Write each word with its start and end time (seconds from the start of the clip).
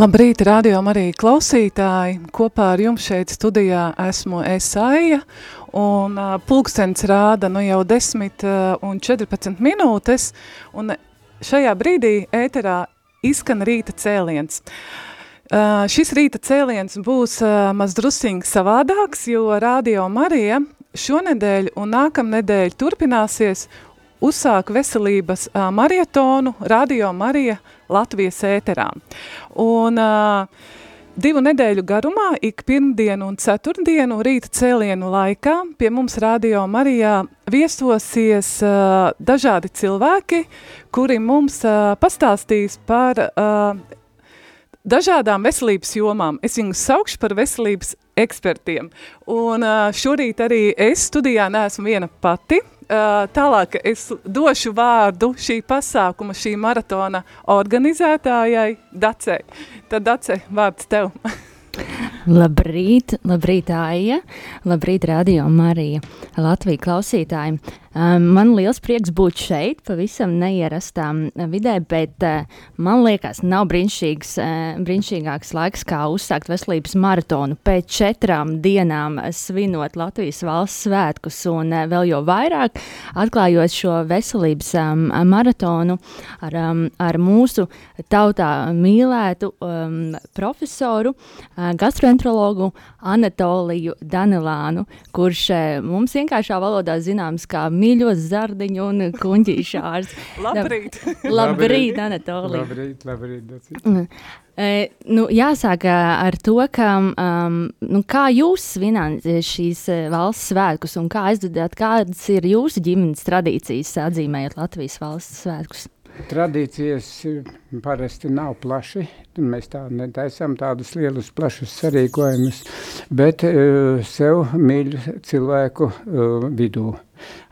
Labrīt, 0.00 0.40
radio 0.46 0.78
arī 0.88 1.10
klausītāji. 1.12 2.22
Kopā 2.32 2.70
ar 2.72 2.80
jums 2.80 3.04
šeit 3.04 3.34
studijā 3.34 3.90
esmu 4.00 4.38
Esaija, 4.48 5.18
un 5.76 6.14
uh, 6.16 6.38
pulkstens 6.40 7.04
rāda 7.10 7.50
nu 7.52 7.60
jau 7.60 7.82
10 7.84 8.24
uh, 8.24 8.78
un 8.80 8.96
14 8.96 9.60
minūtes, 9.60 10.30
un 10.72 10.94
šajā 11.44 11.74
brīdī 11.76 12.14
ēterā 12.32 12.78
izskan 13.20 13.60
rīta 13.68 13.92
cēliens. 13.92 14.62
Uh, 15.52 15.84
šis 15.84 16.14
rīta 16.16 16.40
cēliens 16.48 16.96
būs 17.04 17.36
uh, 17.44 17.74
mazdrusīgi 17.76 18.48
savādāks, 18.48 19.28
jo 19.28 19.50
Radio 19.60 20.08
Marija 20.08 20.62
šonedēļ 20.96 21.74
un 21.76 21.92
nākamnedēļ 21.92 22.72
turpināsies 22.80 23.68
uzsāk 24.20 24.70
veselības 24.74 25.48
uh, 25.50 25.68
marietonu 25.74 26.54
Radio 26.60 27.12
Marija 27.12 27.58
Latvijas 27.90 28.42
ēterā. 28.46 28.88
Un 29.60 29.98
uh, 30.00 30.46
divu 31.20 31.42
nedēļu 31.44 31.84
garumā, 31.86 32.28
ik 32.42 32.64
pirmdienu 32.68 33.30
un 33.32 33.38
ceturtdienu 33.40 34.20
rīta 34.24 34.50
cēlienu 34.60 35.10
laikā 35.12 35.56
pie 35.78 35.90
mums 35.92 36.18
Radio 36.22 36.66
Marijā 36.70 37.20
viesosies 37.50 38.58
uh, 38.64 39.10
dažādi 39.18 39.72
cilvēki, 39.80 40.44
kuri 40.94 41.18
mums 41.22 41.62
uh, 41.64 41.94
pastāstīs 42.00 42.78
par 42.86 43.20
uh, 43.30 43.80
dažādām 44.84 45.44
veselības 45.48 45.96
jomām. 45.96 46.38
Es 46.42 46.58
viņus 46.60 46.84
saukšu 46.88 47.20
par 47.20 47.34
veselības 47.38 47.94
ekspertiem. 48.20 48.90
Un 49.30 49.64
uh, 49.64 49.88
šorīt 49.94 50.44
arī 50.44 50.62
es 50.76 51.08
studijā 51.10 51.50
neesmu 51.52 51.88
viena 51.88 52.08
pati, 52.20 52.60
tālāk 52.90 53.78
es 53.84 54.08
došu 54.24 54.72
vārdu 54.74 55.32
šī 55.38 55.60
pasākuma, 55.62 56.34
šī 56.34 56.56
maratona 56.58 57.22
organizētājai 57.54 58.72
Dacei. 58.90 59.44
Tad 59.90 60.08
Dace, 60.08 60.40
vārds 60.50 60.90
tev. 60.90 61.12
labrīt, 62.40 63.14
labrīt 63.26 63.70
Aija, 63.74 64.20
labrīt 64.68 65.06
Radio 65.08 65.46
Marija, 65.52 66.02
Latvija 66.40 66.82
klausītāji. 66.82 67.60
Um, 67.90 68.28
man 68.36 68.52
liels 68.54 68.78
prieks 68.78 69.10
būt 69.10 69.40
šeit, 69.48 69.80
pavisam 69.82 70.36
neierastā 70.38 71.08
vidē, 71.50 71.72
bet 71.90 72.22
uh, 72.22 72.44
man 72.78 73.00
liekas, 73.02 73.40
nav 73.42 73.64
uh, 73.66 74.76
brīnišķīgāks 74.86 75.50
laiks, 75.58 75.82
kā 75.90 76.04
uzsākt 76.06 76.46
veselības 76.52 76.94
maratonu. 76.94 77.58
Pēc 77.66 77.88
četrām 77.90 78.60
dienām 78.62 79.18
svinot 79.34 79.98
Latvijas 79.98 80.38
valsts 80.46 80.84
svētkus 80.86 81.40
un 81.50 81.74
vēl 81.90 82.12
jau 82.12 82.20
vairāk 82.28 82.78
atklājot 83.18 83.74
šo 83.74 83.96
veselības 84.06 84.70
um, 84.78 85.08
maratonu 85.32 85.98
ar, 86.46 86.58
um, 86.62 86.86
ar 86.94 87.18
mūsu 87.18 87.66
tautā 88.06 88.70
mīlētu 88.70 89.50
profesoru, 90.38 91.16
gastroenterologu 91.58 92.70
Anatoliju 93.02 93.98
Danilānu, 93.98 94.86
kurš 95.10 95.42
mums 95.82 96.14
vienkāršā 96.14 96.62
valodā 96.62 97.00
zināms 97.02 97.50
kā 97.50 97.66
mīļos 97.80 98.22
zardiņu 98.30 98.86
un 98.86 99.08
kuņģīšārs. 99.16 100.14
labrīt! 100.46 101.00
labrīt, 101.26 102.00
Anatolija! 102.00 102.64
Labrīt, 102.64 103.06
labrīt. 103.08 104.16
E, 104.60 104.70
nu, 105.08 105.28
jāsāk 105.32 105.86
ar 105.90 106.36
to, 106.44 106.58
ka, 106.74 106.90
um, 107.00 107.60
nu, 107.80 108.02
kā 108.04 108.26
jūs 108.34 108.66
svināt 108.76 109.24
šīs 109.24 109.86
valsts 110.12 110.50
svētkus 110.52 110.98
un 111.00 111.08
kā 111.12 111.30
aizdodat, 111.30 111.78
kādas 111.78 112.26
ir 112.32 112.48
jūsu 112.50 112.82
ģimenes 112.84 113.24
tradīcijas 113.26 113.96
atzīmējot 114.08 114.60
Latvijas 114.60 115.00
valsts 115.00 115.46
svētkus? 115.46 115.88
Tradīcijas 116.28 117.08
parasti 117.82 118.30
nav 118.32 118.56
plaši. 118.62 119.06
Mēs 119.40 119.70
tā 119.72 119.84
netaisām 119.94 120.56
tādus 120.58 120.92
lielus, 120.98 121.30
plašus 121.32 121.72
sarīkojumus, 121.80 122.60
bet 123.14 123.44
uh, 123.46 124.02
sev 124.04 124.56
mīļu 124.58 125.20
cilvēku 125.26 125.88
uh, 125.88 126.48
vidū. 126.56 126.92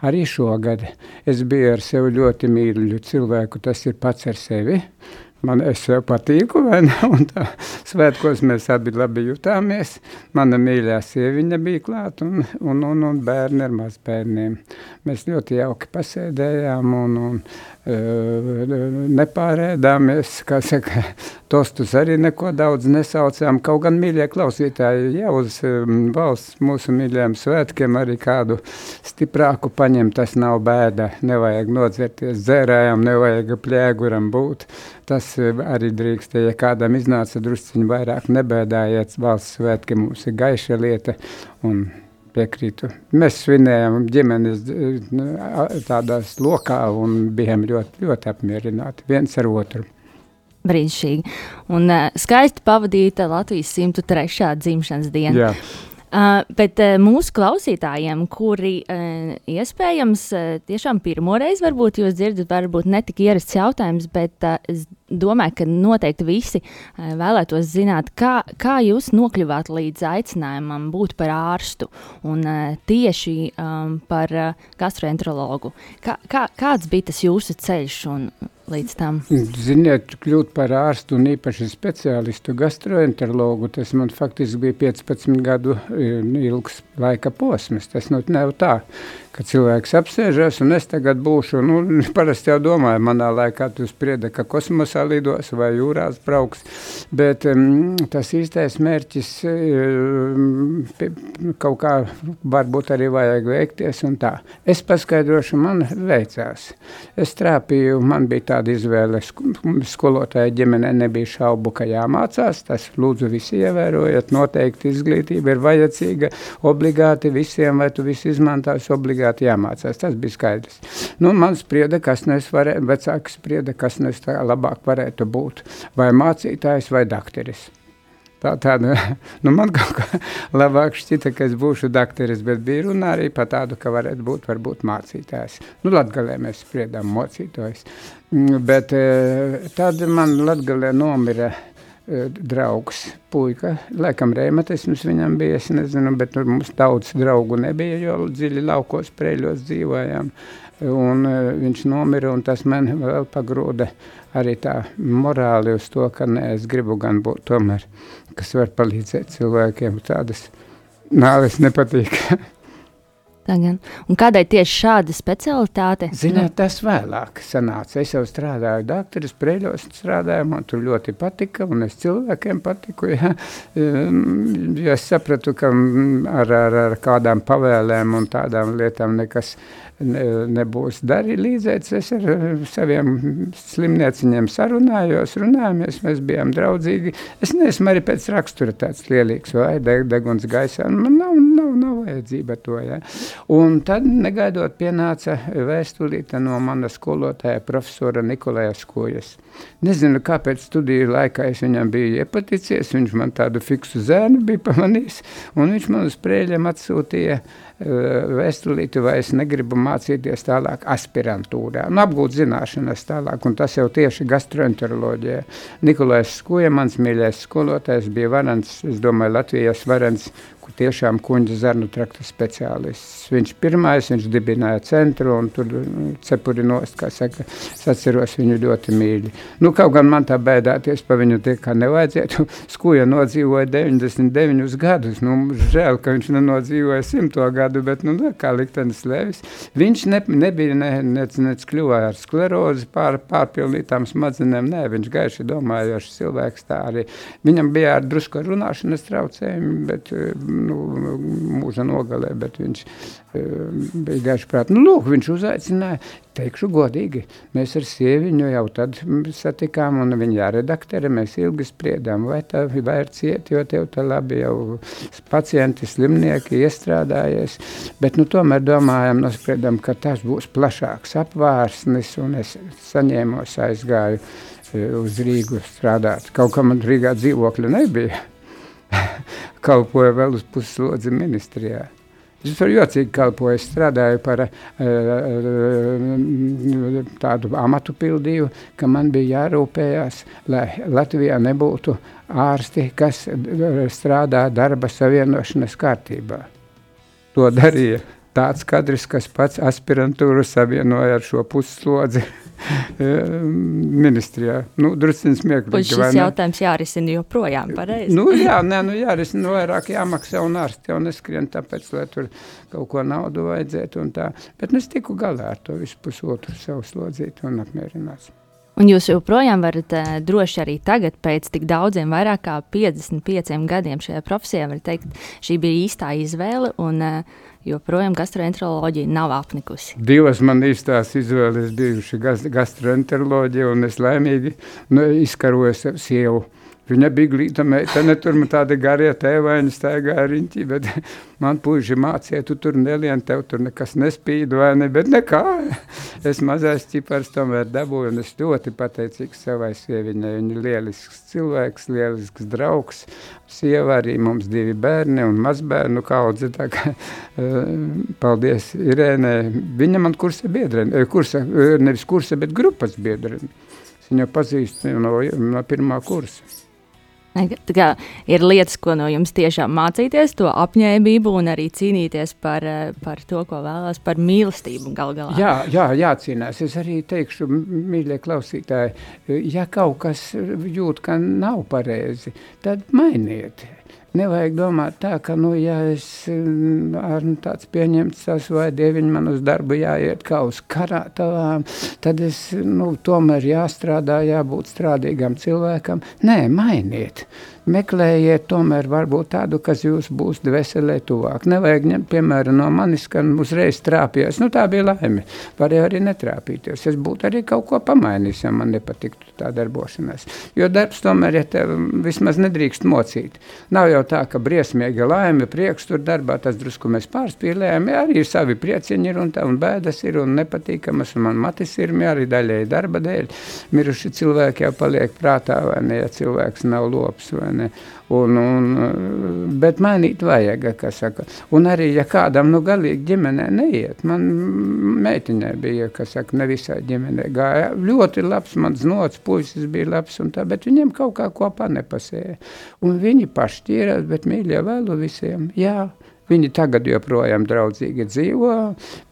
Arī 0.06 0.24
šogad 0.28 0.84
es 1.28 1.44
biju 1.48 1.72
ar 1.76 1.84
sevi 1.84 2.14
ļoti 2.18 2.50
mīļu 2.52 3.00
cilvēku, 3.04 3.62
tas 3.64 3.86
ir 3.86 3.98
pats 4.00 4.28
ar 4.30 4.38
sevi. 4.38 4.80
Man 5.46 5.60
es 5.62 5.84
sev 5.86 6.00
patīku, 6.02 6.64
vai 6.66 6.80
ne? 6.82 6.94
Un 7.14 7.22
tā 7.30 7.44
svētkos 7.86 8.40
mēs 8.42 8.66
abi 8.74 8.90
labi 8.96 9.22
jutāmies. 9.28 9.98
Mana 10.34 10.58
mīļā 10.58 10.96
sieviņa 11.06 11.60
bija 11.62 11.82
klāt 11.86 12.24
un, 12.26 12.42
un, 12.58 12.82
un, 12.82 13.04
un 13.06 13.20
bērni 13.22 13.62
ar 13.68 13.76
mazbērniem. 13.78 14.56
Mēs 15.06 15.28
ļoti 15.30 15.60
jauki 15.60 15.90
pasēdējām 15.94 16.96
un, 17.04 17.14
un 17.28 17.38
nepārēdāmies, 17.88 20.42
kā 20.48 20.58
saka, 20.64 21.02
tostus 21.52 21.94
arī 21.96 22.16
neko 22.20 22.52
daudz 22.56 22.86
nesaucām. 22.90 23.60
Kaut 23.64 23.82
gan 23.86 23.96
mīļie 24.00 24.26
klausītāji, 24.32 25.12
ja 25.16 25.32
uz 25.32 25.60
valsts 26.14 26.58
mūsu 26.64 26.92
mīļajiem 26.96 27.34
svētkiem 27.38 27.96
arī 28.00 28.16
kādu 28.20 28.58
stiprāku 29.06 29.68
paņem, 29.72 30.12
tas 30.16 30.34
nav 30.36 30.60
bēda. 30.66 31.06
Nevajag 31.28 31.66
nodzerties 31.78 32.42
dzērājām, 32.44 32.98
nevajag 33.08 33.48
plēguram 33.64 34.26
būt. 34.34 34.60
Tas 35.08 35.24
arī 35.40 35.88
drīkst, 35.96 36.36
ja 36.44 36.52
kādam 36.58 36.92
iznāca 36.98 37.40
drusciņi 37.40 37.86
vairāk 37.88 38.24
nebēdājiet, 38.32 39.16
valsts 39.22 39.56
svētki 39.56 39.96
mums 39.96 40.26
ir 40.28 40.34
gaiša 40.36 40.76
lieta 40.76 41.12
un 41.64 42.07
piekrītu. 42.34 42.90
Mēs 43.18 43.42
svinējām 43.44 44.08
ģimenes 44.12 44.64
tādās 45.88 46.36
lokā 46.42 46.80
un 46.94 47.28
bijām 47.36 47.66
ļoti, 47.68 48.04
ļoti 48.06 48.32
apmierināti 48.32 49.06
viens 49.10 49.38
ar 49.40 49.50
otru. 49.50 49.84
Brīnišķīgi. 50.68 51.36
Un 51.74 51.88
uh, 51.88 52.08
skaisti 52.18 52.64
pavadīta 52.66 53.28
Latvijas 53.30 53.70
103. 53.78 54.56
dzimšanas 54.58 55.12
diena. 55.14 55.48
Jā. 55.48 55.52
Uh, 56.08 56.40
bet 56.56 56.80
uh, 56.80 56.94
mūsu 56.96 57.34
klausītājiem, 57.36 58.22
kuri 58.32 58.78
uh, 58.88 59.34
iespējams 59.44 60.22
uh, 60.32 60.46
tiešām 60.64 61.02
pirmoreiz 61.04 61.60
varbūt 61.60 62.00
jūs 62.00 62.16
dzirdat, 62.16 62.48
varbūt 62.48 62.88
ne 62.88 63.02
tik 63.04 63.20
ierasts 63.26 63.58
jautājums, 63.58 64.06
bet 64.14 64.46
uh, 64.48 64.56
es 64.72 64.86
domāju, 65.12 65.58
ka 65.60 65.68
noteikti 65.68 66.24
visi 66.24 66.62
uh, 66.62 67.12
vēlētos 67.18 67.68
zināt, 67.74 68.08
kā, 68.16 68.38
kā 68.56 68.78
jūs 68.86 69.10
nokļuvāt 69.12 69.68
līdz 69.68 70.06
aicinājumam 70.14 70.88
būt 70.94 71.12
par 71.20 71.34
ārstu 71.34 71.90
un 72.24 72.40
uh, 72.40 72.78
tieši 72.88 73.36
um, 73.60 73.98
par 74.08 74.32
uh, 74.32 74.68
gastroenterologu. 74.80 75.74
Kā, 76.04 76.16
kā, 76.24 76.48
kāds 76.56 76.88
bija 76.88 77.10
tas 77.12 77.20
jūsu 77.26 77.58
ceļš 77.68 78.00
un 78.14 78.30
līdz 78.72 78.96
tam? 78.98 79.20
Ziniet, 79.28 80.14
kļūt 80.22 80.52
par 80.56 80.72
ārstu 80.76 81.18
un 81.18 81.28
īpaši 81.34 81.68
speciālistu 81.72 82.54
gastroenterologu, 82.58 83.70
tas 83.74 83.94
man 83.98 84.12
faktiski 84.14 84.60
bija 84.66 84.76
15 84.88 85.40
gadu 85.44 85.78
ilgs 85.96 86.82
laika 87.00 87.32
posms. 87.34 87.90
Tas 87.92 88.10
nu 88.14 88.22
nav 88.32 88.54
tā, 88.60 88.78
ka 89.38 89.44
cilvēks 89.46 89.92
apsēžas 89.94 90.56
un 90.64 90.74
es 90.74 90.88
tagad 90.90 91.20
būšu, 91.22 91.60
nu, 91.62 91.78
parasti 92.16 92.50
jau 92.50 92.58
domāju, 92.62 93.02
manā 93.06 93.28
laikā 93.30 93.68
tu 93.76 93.86
sprieda, 93.86 94.32
ka 94.34 94.42
kosmosā 94.50 95.04
lidos 95.06 95.52
vai 95.54 95.70
jūrās 95.76 96.18
brauks, 96.24 96.64
bet 97.14 97.46
um, 97.46 97.94
tas 98.10 98.32
īstais 98.34 98.80
mērķis 98.82 99.30
um, 99.46 100.80
kaut 101.62 101.78
kā 101.84 101.92
varbūt 102.42 102.90
arī 102.96 103.10
vajag 103.14 103.46
veikties 103.52 104.02
un 104.08 104.16
tā. 104.18 104.32
Es 104.66 104.82
paskaidrošu, 104.86 105.60
man 105.60 105.84
veicās. 105.86 106.72
Es 107.14 107.36
trāpīju, 107.38 108.00
man 108.02 108.26
bija 108.30 108.48
tāda 108.54 108.74
izvēle, 108.74 109.22
skolotāja 109.86 110.50
ģimenē 110.58 110.90
nebija 111.04 111.30
šaubu, 111.36 111.74
ka 111.78 111.86
jāmācās, 111.86 112.64
tas 112.66 112.90
lūdzu 112.98 113.30
visi 113.30 113.62
ievērojat, 113.62 114.34
noteikti 114.34 114.90
izglītība 114.90 115.54
ir 115.54 115.62
vajadzīga, 115.62 116.34
obligāti 116.66 117.30
visiem, 117.34 117.78
vai 117.78 117.92
tu 117.94 118.02
visu 118.06 118.32
izmantāsi 118.32 118.90
obligāti 118.96 119.27
obligāti 119.28 119.48
jāmācās. 119.48 119.98
Tas 119.98 120.14
bija 120.14 120.32
skaidrs. 120.32 120.80
Nu, 121.20 121.32
man 121.32 121.56
sprieda, 121.56 122.00
kas 122.00 122.26
no 122.26 122.36
es 122.36 122.50
varētu, 122.52 122.86
vecāki 122.86 123.30
sprieda, 123.30 123.74
kas 123.74 123.98
no 124.00 124.10
es 124.10 124.20
tā 124.20 124.38
labāk 124.42 124.86
varētu 124.86 125.26
būt. 125.26 125.64
Vai 125.96 126.12
mācītājs 126.12 126.90
vai 126.90 127.04
dakteris. 127.06 127.70
Tā, 128.38 128.52
tāda, 128.56 128.94
nu 129.44 129.50
man 129.50 129.72
kaut 129.74 129.96
kā 129.98 130.20
labāk 130.54 130.94
šķita, 130.94 131.32
ka 131.34 131.48
es 131.48 131.56
būšu 131.58 131.90
dakteris, 131.90 132.42
bet 132.46 132.60
bija 132.62 132.86
runa 132.86 133.16
arī 133.16 133.30
par 133.34 133.48
tādu, 133.50 133.76
ka 133.76 133.90
varētu 133.90 134.22
būt 134.22 134.46
varbūt 134.46 134.84
mācītājs. 134.86 135.58
Nu, 135.82 135.90
Latgalē 135.90 136.38
mēs 136.38 136.62
spriedām 136.62 137.10
mocītājs. 137.10 137.82
Mm, 138.30 138.60
bet 138.68 138.92
eh, 138.94 139.66
tad 139.74 140.04
man 140.06 140.36
Latgalē 140.46 140.92
nomira 140.94 141.50
draugs, 142.08 143.02
puika, 143.32 143.74
laikam 143.92 144.32
rēmatisms 144.36 145.04
viņam 145.04 145.36
bija, 145.40 145.58
es 145.58 145.68
nezinu, 145.74 146.14
bet 146.16 146.38
mums 146.40 146.70
daudz 146.78 147.12
draugu 147.18 147.58
nebija, 147.60 147.98
jo 148.00 148.16
dziļi 148.32 148.64
laukos 148.64 149.10
preļos 149.18 149.66
dzīvojām, 149.68 150.30
un 150.88 151.28
uh, 151.28 151.50
viņš 151.58 151.84
nomira, 151.90 152.32
un 152.32 152.44
tas 152.46 152.64
man 152.68 152.88
vēl 153.02 153.28
pagrūda 153.32 153.90
arī 154.38 154.56
tā 154.62 154.78
morāli 154.96 155.76
uz 155.76 155.88
to, 155.92 156.08
ka 156.14 156.28
ne, 156.28 156.54
es 156.56 156.68
gribu 156.70 156.96
gan 157.00 157.20
būt 157.24 157.44
tomēr, 157.52 157.84
kas 158.38 158.54
var 158.56 158.72
palīdzēt 158.78 159.36
cilvēkiem, 159.36 160.00
tādas 160.06 160.46
nāves 161.12 161.60
nepatīk. 161.60 162.14
Tagad. 163.48 163.78
Un 164.12 164.16
kādai 164.20 164.42
tieši 164.44 164.74
šāda 164.82 165.14
specialitāte? 165.16 166.10
Ziniet, 166.12 166.52
tas 166.58 166.82
vēlāk 166.84 167.40
sanāca. 167.40 168.02
Es 168.02 168.12
jau 168.12 168.20
strādāju 168.28 168.84
doktoras 168.90 169.32
preļos, 169.40 169.86
strādāju, 169.96 170.50
man 170.50 170.66
tur 170.68 170.82
ļoti 170.84 171.14
patika, 171.16 171.64
un 171.64 171.86
es 171.86 171.96
cilvēkiem 172.02 172.60
patiku, 172.64 173.08
ja, 173.14 173.32
ja 173.78 174.96
es 174.98 175.06
sapratu, 175.08 175.56
ka 175.56 175.72
ar, 175.72 176.52
ar, 176.60 176.78
ar 176.82 176.98
kādām 177.00 177.40
pavēlēm 177.48 178.18
un 178.20 178.28
tādām 178.28 178.76
lietām 178.76 179.16
nekas 179.22 179.54
ne, 180.04 180.24
nebūs 180.52 181.00
darīt 181.06 181.40
līdzēts. 181.42 181.92
Es 181.98 182.10
ar 182.16 182.24
saviem 182.68 183.10
slimnieciņiem 183.58 184.48
sarunājos, 184.52 185.36
runājāmies, 185.40 186.00
mēs 186.04 186.22
bijām 186.28 186.52
draudzīgi. 186.56 187.14
Es 187.44 187.54
neesmu 187.56 187.92
arī 187.92 188.02
pēc 188.06 188.28
rakstura 188.34 188.74
tāds 188.78 189.08
lielīgs 189.10 189.54
vai 189.56 189.78
deg, 189.82 190.06
deguns 190.10 190.46
gaisā. 190.50 190.88
Man 190.92 191.18
nav, 191.20 191.34
nav, 191.38 191.72
nav 191.78 192.00
vajadzība 192.06 192.58
to, 192.64 192.78
ja. 192.84 193.00
Un 193.54 193.80
tad 193.86 194.06
negaidot 194.08 194.78
pienāca 194.80 195.38
vēstulīte 195.52 196.40
no 196.42 196.58
mana 196.62 196.90
skolotāja 196.92 197.62
profesora 197.64 198.22
Nikolāja 198.24 198.76
Skojas. 198.78 199.36
Nezinu, 199.82 200.20
kāpēc 200.24 200.62
studiju 200.68 201.10
laikā 201.10 201.48
es 201.50 201.64
viņam 201.64 201.90
biju 201.90 202.20
iepaticies, 202.22 202.92
viņš 202.94 203.14
man 203.18 203.32
tādu 203.34 203.62
fiksu 203.64 204.02
zēnu 204.06 204.44
bija 204.46 204.62
pamanījis, 204.68 205.22
un 205.58 205.74
viņš 205.74 205.88
man 205.90 206.06
uz 206.06 206.14
prēļiem 206.22 206.68
atsūtīja 206.70 207.40
uh, 207.40 207.67
vēstulīti, 207.78 209.02
vai 209.02 209.18
es 209.20 209.30
negribu 209.36 209.78
mācīties 209.78 210.46
tālāk 210.48 210.82
aspirantūrā, 210.90 211.86
nu, 211.92 212.02
apgūt 212.02 212.34
zināšanas 212.40 213.06
tālāk, 213.06 213.46
un 213.46 213.54
tas 213.58 213.76
jau 213.78 213.86
tieši 213.94 214.26
gastroenteroloģijā. 214.28 215.42
Nikolais 215.86 216.38
Skuja, 216.40 216.72
mans 216.74 216.98
mīļais 216.98 217.44
skolotājs, 217.46 218.10
bija 218.14 218.32
varants, 218.34 218.80
es 218.88 218.98
domāju, 219.04 219.36
Latvijas 219.38 219.84
varants 219.86 220.32
kur 220.68 220.76
tiešām 220.76 221.18
kuģa 221.24 221.56
zarnu 221.56 221.88
trakta 221.88 222.24
speciālists. 222.24 223.28
Viņš 223.32 223.54
pirmais, 223.60 224.08
viņš 224.10 224.26
dibināja 224.28 224.80
centru 224.84 225.36
un 225.38 225.48
tur 225.52 225.66
nu, 225.70 226.14
cepuri 226.24 226.64
nost, 226.66 226.96
kā 226.98 227.08
saka, 227.12 227.44
es 227.48 227.86
atceros 227.88 228.36
viņu 228.38 228.58
ļoti 228.60 228.92
mīļi. 228.96 229.32
Nu, 229.64 229.72
kaut 229.72 229.94
gan 229.94 230.08
man 230.08 230.26
tā 230.28 230.36
bēdāties 230.36 231.04
pa 231.06 231.16
viņu 231.16 231.40
tie, 231.44 231.56
kā 231.60 231.74
nevajadzētu, 231.78 232.46
skuja 232.74 233.06
nodzīvoja 233.08 233.68
99 233.70 234.76
gadus, 234.80 235.22
nu, 235.24 235.54
žēl, 235.72 236.00
ka 236.02 236.14
viņš 236.16 236.30
nenodzīvoja 236.36 237.06
simto 237.06 237.48
gadu, 237.54 237.82
bet, 237.86 238.04
nu, 238.04 238.32
kā 238.38 238.52
liktenis 238.56 239.04
levis, 239.08 239.42
viņš 239.78 240.04
ne, 240.12 240.22
nebija, 240.28 240.76
ne, 240.76 240.92
nec, 241.02 241.38
nec 241.40 241.64
kļuva 241.68 242.02
ar 242.10 242.18
sklerozi 242.18 242.88
pār, 242.92 243.20
pārpilnītām 243.30 244.08
smadzenēm, 244.08 244.68
nē, 244.68 244.84
viņš 244.96 245.12
gaiši 245.14 245.48
domājošs 245.48 246.20
cilvēks 246.20 246.68
tā 246.68 246.82
arī. 246.90 247.08
Viņam 247.48 247.72
bija 247.72 247.98
ar 247.98 248.08
drusku 248.08 248.42
runāšanas 248.44 249.06
traucējumi, 249.08 249.74
bet 249.88 250.12
nu, 250.58 250.78
mūža 251.62 251.86
nogalē, 251.86 252.32
bet 252.38 252.58
viņš 252.62 252.84
uh, 252.84 253.92
bija 253.94 254.24
gaiši 254.32 254.48
prāt. 254.50 254.72
Nu, 254.74 254.82
lūk, 254.86 255.08
viņš 255.12 255.30
uzaicināja, 255.34 256.00
teikšu 256.38 256.68
godīgi, 256.72 257.24
mēs 257.56 257.74
ar 257.78 257.86
sieviņu 257.88 258.50
jau 258.52 258.64
tad 258.74 258.98
satikām 259.34 260.00
un 260.04 260.14
viņa 260.20 260.36
jāredaktere, 260.38 261.10
mēs 261.12 261.38
ilgi 261.40 261.66
spriedām, 261.66 262.28
vai 262.30 262.40
tā 262.46 262.64
vērts 262.68 263.24
iet, 263.26 263.50
jo 263.54 263.64
tev 263.68 263.88
tā 263.94 264.04
labi 264.06 264.42
jau 264.42 264.78
pacienti, 265.32 265.88
slimnieki 265.88 266.62
iestrādājies, 266.62 267.58
bet 268.02 268.20
nu 268.20 268.28
tomēr 268.30 268.62
domājam, 268.64 269.24
nospriedam, 269.24 269.80
ka 269.82 269.96
tas 269.98 270.22
būs 270.26 270.50
plašāks 270.54 271.18
apvārsnis 271.24 272.14
un 272.22 272.38
es 272.42 272.54
saņēmos 272.92 273.58
aizgāju 273.68 274.22
uz 275.02 275.20
Rīgu 275.24 275.62
strādāt. 275.64 276.32
Kaut 276.36 276.56
man 276.66 276.82
Rīgā 276.84 277.14
dzīvokļa 277.18 277.70
nebija. 277.72 278.18
kalpoja 279.66 280.12
vēl 280.16 280.38
uz 280.38 280.44
puslodzi 280.52 281.12
ministrijā. 281.14 281.86
Es 282.38 282.54
tur 282.54 282.70
jocīgi 282.70 283.10
kalpoju, 283.10 283.56
es 283.58 283.64
strādāju 283.66 284.20
par 284.22 284.44
uh, 284.44 284.50
tādu 287.18 287.50
amatu 287.58 287.94
pildīju, 287.98 288.46
ka 288.78 288.86
man 288.86 289.10
bija 289.14 289.40
jārūpējās, 289.42 290.20
lai 290.54 290.68
Latvijā 290.86 291.40
nebūtu 291.42 291.96
ārsti, 292.28 292.92
kas 292.94 293.24
strādā 293.90 294.44
darba 294.54 294.88
savienošanas 294.92 295.74
kārtībā. 295.80 296.38
To 297.34 297.50
darīja 297.54 297.98
tāds 298.36 298.66
kadrs, 298.68 299.06
kas 299.10 299.30
pats 299.32 299.62
aspirantūru 299.62 300.44
savienoja 300.46 301.18
ar 301.18 301.24
šo 301.24 301.46
pusslodzi. 301.48 302.24
ministrijā. 302.98 304.62
Nu, 304.82 304.92
Drusciņš 304.98 305.42
smieklīgi. 305.42 305.92
Šis 305.92 306.16
jautājums 306.18 306.60
jārisina 306.62 307.14
joprojām 307.18 307.74
pareizi. 307.76 308.14
nu, 308.16 308.28
jā, 308.34 308.58
nē, 308.66 308.80
nu 308.88 308.96
jārisina 308.98 309.54
vairāk 309.54 309.92
jāmaksā 309.94 310.42
un 310.44 310.58
ārsti 310.64 310.92
jau 310.92 310.98
neskrien 311.02 311.48
tāpēc, 311.52 311.92
lai 311.94 312.06
tur 312.10 312.28
kaut 312.72 312.88
ko 312.92 313.04
naudu 313.06 313.48
vajadzētu 313.48 314.02
un 314.02 314.10
tā. 314.16 314.32
Bet 314.60 314.74
es 314.74 314.90
tiku 314.90 315.16
galā 315.18 315.54
ar 315.54 315.62
to 315.62 315.78
visu 315.78 316.00
pusotru 316.02 316.56
savu 316.58 316.84
slodzītu 316.86 317.48
un 317.48 317.62
apmierināts. 317.64 318.32
Un 318.78 318.86
jūs 318.86 319.08
joprojām 319.10 319.62
varat 319.64 319.90
uh, 319.98 320.10
droši 320.22 320.60
arī 320.62 320.76
tagad, 320.78 321.16
pēc 321.18 321.48
tik 321.50 321.64
daudziem, 321.66 322.12
vairāk 322.14 322.44
kā 322.46 322.60
55 322.62 323.66
gadiem 323.66 323.98
šajā 324.02 324.22
profesijā, 324.22 324.68
var 324.70 324.78
teikt, 324.86 325.18
šī 325.42 325.56
bija 325.64 325.80
īstā 325.88 326.12
izvēle. 326.22 326.70
Un, 326.78 327.02
uh, 327.02 327.46
joprojām 327.68 328.16
gastroenteroloģija 328.18 329.10
nav 329.12 329.34
apnikusi. 329.38 329.96
Divas 330.10 330.42
man 330.44 330.62
īstās 330.66 331.14
izvēles 331.18 331.72
bijuši 331.78 332.20
gastroenteroloģija, 332.54 333.72
un 333.72 333.88
es 333.88 334.00
laimīgi 334.02 334.54
nu, 334.94 335.08
izkaroju 335.24 335.74
sev 335.76 336.00
sievu. 336.02 336.44
Viņa 336.88 337.08
bija 337.12 337.28
glīta 337.34 337.64
meitene, 337.68 338.14
tur 338.16 338.36
man 338.38 338.48
tāda 338.48 338.76
garie 338.80 339.10
tēvaini 339.20 339.72
staigāja 339.72 340.24
riņķī, 340.30 340.62
bet 340.70 340.86
man 341.44 341.60
puiši 341.60 341.96
mācīja, 342.00 342.40
tu 342.48 342.56
tur 342.56 342.78
nelien, 342.80 343.20
tev 343.20 343.42
tur 343.50 343.60
nekas 343.60 343.92
nespīd 344.00 344.54
vai 344.56 344.70
ne, 344.80 344.88
bet 344.92 345.10
nekā. 345.12 345.44
Es 346.28 346.40
mazais 346.42 346.82
ķipars 346.90 347.28
tomēr 347.30 347.68
dabūju 347.70 348.08
un 348.10 348.20
es 348.24 348.32
ļoti 348.40 348.72
pateicīgs 348.74 349.44
savai 349.44 349.68
sieviņai. 349.78 350.32
Viņa 350.38 350.62
lielisks 350.64 351.20
cilvēks, 351.30 351.86
lielisks 351.94 352.48
draugs. 352.50 353.04
Sieva 353.46 354.00
arī 354.00 354.16
mums 354.18 354.48
divi 354.50 354.74
bērni 354.74 355.22
un 355.22 355.38
mazbērnu 355.44 356.02
kaudze. 356.08 356.50
Tā 356.56 356.66
kā, 356.72 356.90
paldies 358.24 358.72
Irēnē. 358.74 359.34
Viņa 359.78 360.02
man 360.02 360.18
kursa 360.18 360.50
biedrene, 360.50 361.04
kursa, 361.12 361.44
nevis 361.78 362.02
kursa, 362.08 362.40
bet 362.40 362.56
grupas 362.56 362.98
biedrene. 362.98 363.52
Viņu 364.08 364.26
pazīst 364.32 364.88
no, 364.88 365.20
no 365.22 365.62
pirmā 365.68 366.00
kursa. 366.02 366.66
Kā, 367.36 367.92
ir 368.30 368.42
lietas, 368.42 368.78
ko 368.80 368.94
no 368.98 369.06
jums 369.10 369.34
tiešām 369.36 369.70
mācīties, 369.76 370.34
to 370.38 370.48
apņēmību 370.50 371.34
un 371.38 371.50
arī 371.52 371.68
cīnīties 371.70 372.34
par, 372.40 372.64
eh, 372.64 372.92
par 373.04 373.22
to, 373.28 373.44
ko 373.48 373.60
vēlās, 373.62 374.00
par 374.02 374.16
mīlestību 374.16 374.94
gal 374.96 375.14
galā. 375.14 375.36
Jā, 375.38 375.54
jā, 375.70 375.88
jācīnās. 375.98 376.62
Es 376.64 376.76
arī 376.80 377.02
teikšu, 377.06 377.46
mīļie 377.48 378.18
klausītāji, 378.24 378.94
ja 379.52 379.66
kaut 379.66 379.98
kas 379.98 380.32
jūt, 380.34 381.02
ka 381.04 381.18
nav 381.18 381.64
pareizi, 381.70 382.32
tad 382.64 382.88
mainiet. 382.92 383.66
Nevajag 384.16 384.54
domāt 384.56 384.94
tā, 385.02 385.18
ka, 385.20 385.34
nu, 385.36 385.50
ja 385.58 385.76
es 385.90 386.06
ar 386.28 387.26
nu, 387.26 387.34
tāds 387.44 387.68
pieņemts 387.68 388.22
esmu 388.32 388.56
vai 388.62 388.70
dieviņu 388.72 389.12
man 389.12 389.28
uz 389.34 389.42
darbu 389.44 389.76
jāiet 389.76 390.24
kā 390.24 390.40
uz 390.48 390.62
karātavām, 390.64 391.66
tad 392.04 392.22
es, 392.24 392.40
nu, 392.56 392.94
tomēr 393.04 393.44
jāstrādā, 393.50 394.22
jābūt 394.30 394.72
strādīgam 394.72 395.36
cilvēkam. 395.40 396.00
Nē, 396.24 396.40
mainiet 396.48 397.26
meklējiet 397.70 398.46
tomēr 398.50 398.88
varbūt 398.90 399.32
tādu, 399.34 399.60
kas 399.64 399.84
jūs 399.86 400.08
būs 400.14 400.42
dveselē 400.44 400.98
tuvāk. 401.08 401.46
Nevajag 401.50 401.88
ņemt, 401.92 402.08
piemēram, 402.10 402.56
no 402.58 402.68
manis, 402.72 403.06
ka 403.12 403.22
uzreiz 403.22 403.80
trāpījās. 403.84 404.40
Nu, 404.42 404.50
tā 404.54 404.64
bija 404.70 404.86
laime. 404.90 405.24
Varēja 405.58 405.88
arī 405.88 406.00
netrāpīties. 406.06 406.86
Es 406.90 406.98
būtu 406.98 407.28
arī 407.28 407.42
kaut 407.46 407.66
ko 407.68 407.80
pamainījis, 407.84 408.44
ja 408.46 408.52
man 408.54 408.72
nepatiktu 408.74 409.34
tā 409.38 409.50
darbošanās. 409.54 410.26
Jo 410.58 410.68
darbs 410.72 411.02
tomēr, 411.04 411.40
ja 411.40 411.44
tev 411.48 411.74
vismaz 412.04 412.40
nedrīkst 412.40 412.86
mocīt. 412.88 413.38
Nav 413.74 413.90
jau 413.92 414.02
tā, 414.08 414.24
ka 414.30 414.40
briesmīga 414.42 415.08
laime, 415.08 415.48
prieks 415.50 415.88
tur 415.90 416.02
darbā, 416.04 416.38
tas 416.42 416.58
drusku 416.58 416.90
mēs 416.92 417.08
pārspīlējam. 417.12 417.90
Ja 417.92 418.04
arī 418.06 418.24
savi 418.26 418.58
prieciņi 418.58 419.12
ir 419.12 419.20
un 419.20 419.32
tā, 419.34 419.44
un 419.48 419.58
bēdas 419.60 420.02
ir 420.06 420.20
un 420.22 420.36
nepatīkamas, 420.38 421.14
un 421.16 421.28
man 421.28 421.42
matis 421.48 421.76
ir 421.82 421.94
arī 422.08 422.26
daļēji 422.30 422.70
darba 422.70 423.02
dēļ. 423.04 423.30
Miruši 423.76 424.12
cilvēki 424.20 424.66
jau 424.66 424.72
paliek 424.78 425.14
prātā, 425.18 425.60
vai 425.68 425.82
ne, 425.84 426.00
ja 426.02 426.08
cilvēks 426.12 426.66
nav 426.68 426.88
lops, 426.92 427.32
vai 427.36 427.50
ne. 427.52 427.57
Un, 428.14 428.38
un, 428.40 428.68
bet 429.60 429.82
mainīt 429.84 430.22
vajag, 430.24 430.64
kā 430.80 430.90
saka. 430.94 431.26
Un 431.54 431.68
arī, 431.68 431.90
ja 431.96 432.06
kādam 432.08 432.52
nu 432.52 432.62
galīgi 432.64 433.04
ģimenē 433.10 433.48
neiet, 433.52 434.04
man 434.08 434.24
meitiņai 435.04 435.52
bija, 435.60 435.90
kas 435.94 436.16
saka, 436.16 436.38
nevisai 436.40 436.80
ģimenē 436.88 437.28
gāja. 437.36 437.70
Ļoti 437.76 438.24
labs 438.24 438.56
mans 438.60 438.84
nots, 438.88 439.20
puisis 439.24 439.68
bija 439.70 439.90
labs 439.96 440.18
un 440.24 440.32
tā, 440.34 440.46
bet 440.48 440.68
viņiem 440.68 440.94
kaut 440.96 441.18
kā 441.20 441.28
kopā 441.34 441.68
nepasēja. 441.72 442.38
Un 442.84 443.00
viņi 443.02 443.28
paši 443.34 443.64
ķīrās, 443.68 444.06
bet 444.08 444.28
mīļie 444.30 444.62
vēlu 444.66 444.98
visiem, 445.02 445.50
jā. 445.58 445.88
Viņi 446.28 446.50
tagad 446.52 446.86
joprojām 446.88 447.46
draudzīgi 447.48 448.04
dzīvo. 448.08 448.54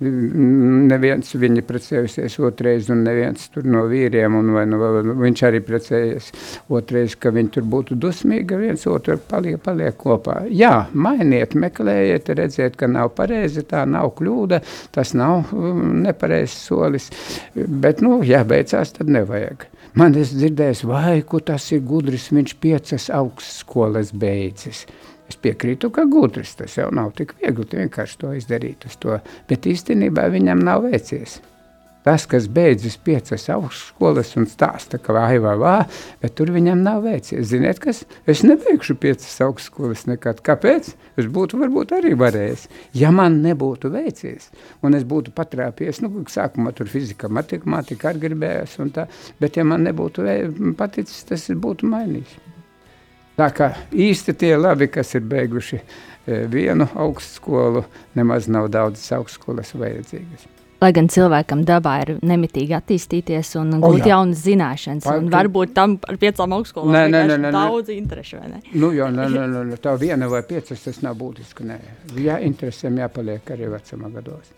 Neviens 0.04 1.32
viņi 1.32 1.64
precējusies 1.64 2.36
otrais, 2.44 2.90
un 2.92 3.04
neviens 3.06 3.46
tur 3.54 3.64
no 3.68 3.86
vīriem, 3.88 4.36
un 4.36 4.52
vai, 4.52 4.66
nu, 4.68 4.80
viņš 5.22 5.44
arī 5.48 5.62
precējies 5.64 6.28
otrais, 6.76 7.16
ka 7.16 7.32
viņi 7.32 7.54
tur 7.56 7.68
būtu 7.72 7.96
dusmīgi, 8.02 8.60
viens 8.60 8.84
otru 8.90 9.16
paliek, 9.30 9.56
paliek 9.64 9.96
kopā. 10.00 10.42
Jā, 10.52 10.74
mainiet, 10.92 11.56
meklējiet, 11.56 12.28
redziet, 12.36 12.76
ka 12.76 12.90
nav 12.90 13.14
pareizi, 13.16 13.64
tā 13.64 13.86
nav 13.88 14.12
kļūda, 14.18 14.60
tas 14.92 15.14
nav 15.16 15.54
um, 15.56 16.02
nepareizs 16.04 16.58
solis, 16.68 17.08
bet, 17.56 18.04
nu, 18.04 18.20
ja 18.26 18.44
beidzās, 18.44 18.92
tad 18.98 19.08
nevajag. 19.12 19.68
Man 19.96 20.12
es 20.20 20.34
dzirdēju, 20.36 20.90
vai, 20.90 21.22
ku 21.24 21.40
tas 21.40 21.70
ir 21.72 21.80
gudris, 21.88 22.28
viņš 22.34 22.56
piecas 22.60 23.08
augstskolas 23.16 24.12
beidzis. 24.12 24.84
Es 25.26 25.38
piekrītu, 25.42 25.90
ka 25.90 26.06
gudrs 26.10 26.54
tas 26.60 26.78
jau 26.78 26.86
nav 26.94 27.10
tik 27.18 27.34
viegli 27.40 27.66
vienkārši 27.82 28.22
to 28.22 28.32
izdarīt, 28.38 28.86
to, 29.02 29.18
bet 29.50 29.66
īstenībā 29.66 30.28
viņam 30.32 30.62
nav 30.62 30.86
veicies. 30.86 31.40
Tas, 32.06 32.22
kas 32.30 32.44
beidzis 32.46 32.94
piecas 33.02 33.48
augstskolas 33.50 34.28
un 34.38 34.44
stāsta, 34.46 35.00
ka 35.02 35.16
vai 35.16 35.40
vai 35.42 35.56
vai, 35.58 35.80
bet 36.22 36.36
tur 36.38 36.52
viņam 36.54 36.84
nav 36.86 37.00
veicies. 37.02 37.48
Ziniet, 37.50 37.80
kas? 37.82 38.04
Es 38.30 38.44
nebeigšu 38.46 38.94
piecas 39.02 39.34
augstskolas 39.42 40.06
nekad. 40.06 40.38
Kāpēc? 40.46 40.92
Es 41.18 41.26
būtu 41.26 41.58
varbūt 41.58 41.96
arī 41.98 42.14
varējis. 42.14 42.68
Ja 42.94 43.10
man 43.10 43.40
nebūtu 43.42 43.90
veicies, 43.90 44.52
un 44.86 44.94
es 44.94 45.02
būtu 45.02 45.34
patrāpies, 45.34 45.98
nu, 46.04 46.12
sākumā 46.30 46.76
tur 46.78 46.86
fizika, 46.94 47.26
matemātika 47.26 48.12
arī 48.12 48.28
gribējās 48.28 48.78
un 48.86 48.94
tā, 48.94 49.10
bet 49.42 49.58
ja 49.58 49.66
man 49.66 49.82
nebūtu 49.90 50.30
paticis, 50.78 51.24
tas 51.26 51.50
būtu 51.50 51.90
mainījis. 51.90 52.38
Tā 53.36 53.50
kā 53.52 53.70
īsti 53.92 54.32
tie 54.40 54.54
labi, 54.56 54.88
kas 54.88 55.12
ir 55.18 55.24
beiguši 55.28 55.78
e, 55.78 56.42
vienu 56.52 56.88
augstskolu, 56.96 57.84
nemaz 58.16 58.48
nav 58.48 58.70
daudzas 58.72 59.10
augstskolas 59.12 59.74
vajadzīgas. 59.76 60.46
Lai 60.80 60.90
gan 60.92 61.06
cilvēkam 61.08 61.62
dabā 61.64 61.94
ir 62.04 62.10
nemitīgi 62.24 62.74
attīstīties 62.76 63.54
un 63.60 63.78
gūt 63.80 64.02
oh, 64.02 64.08
jaunas 64.10 64.42
zināšanas, 64.44 65.06
Pār, 65.08 65.22
un 65.22 65.30
varbūt 65.32 65.72
tam 65.76 65.96
ar 66.04 66.18
piecām 66.20 66.52
augstskolām 66.56 67.16
ir 67.16 67.46
daudz 67.48 67.92
interešu. 67.94 68.42
Nu, 68.74 68.92
jo, 68.92 69.08
ne, 69.12 69.28
ne, 69.32 69.46
ne, 69.70 69.80
tā 69.80 69.96
viena 70.00 70.28
vai 70.32 70.42
piecas 70.48 70.84
tas 70.84 71.00
nav 71.04 71.16
būtiski. 71.20 71.64
Nē. 71.64 71.80
Jā, 72.20 72.36
interesēm 72.44 73.00
jāpaliek 73.00 73.56
arī 73.56 73.72
vecumā 73.72 74.12
gados. 74.18 74.52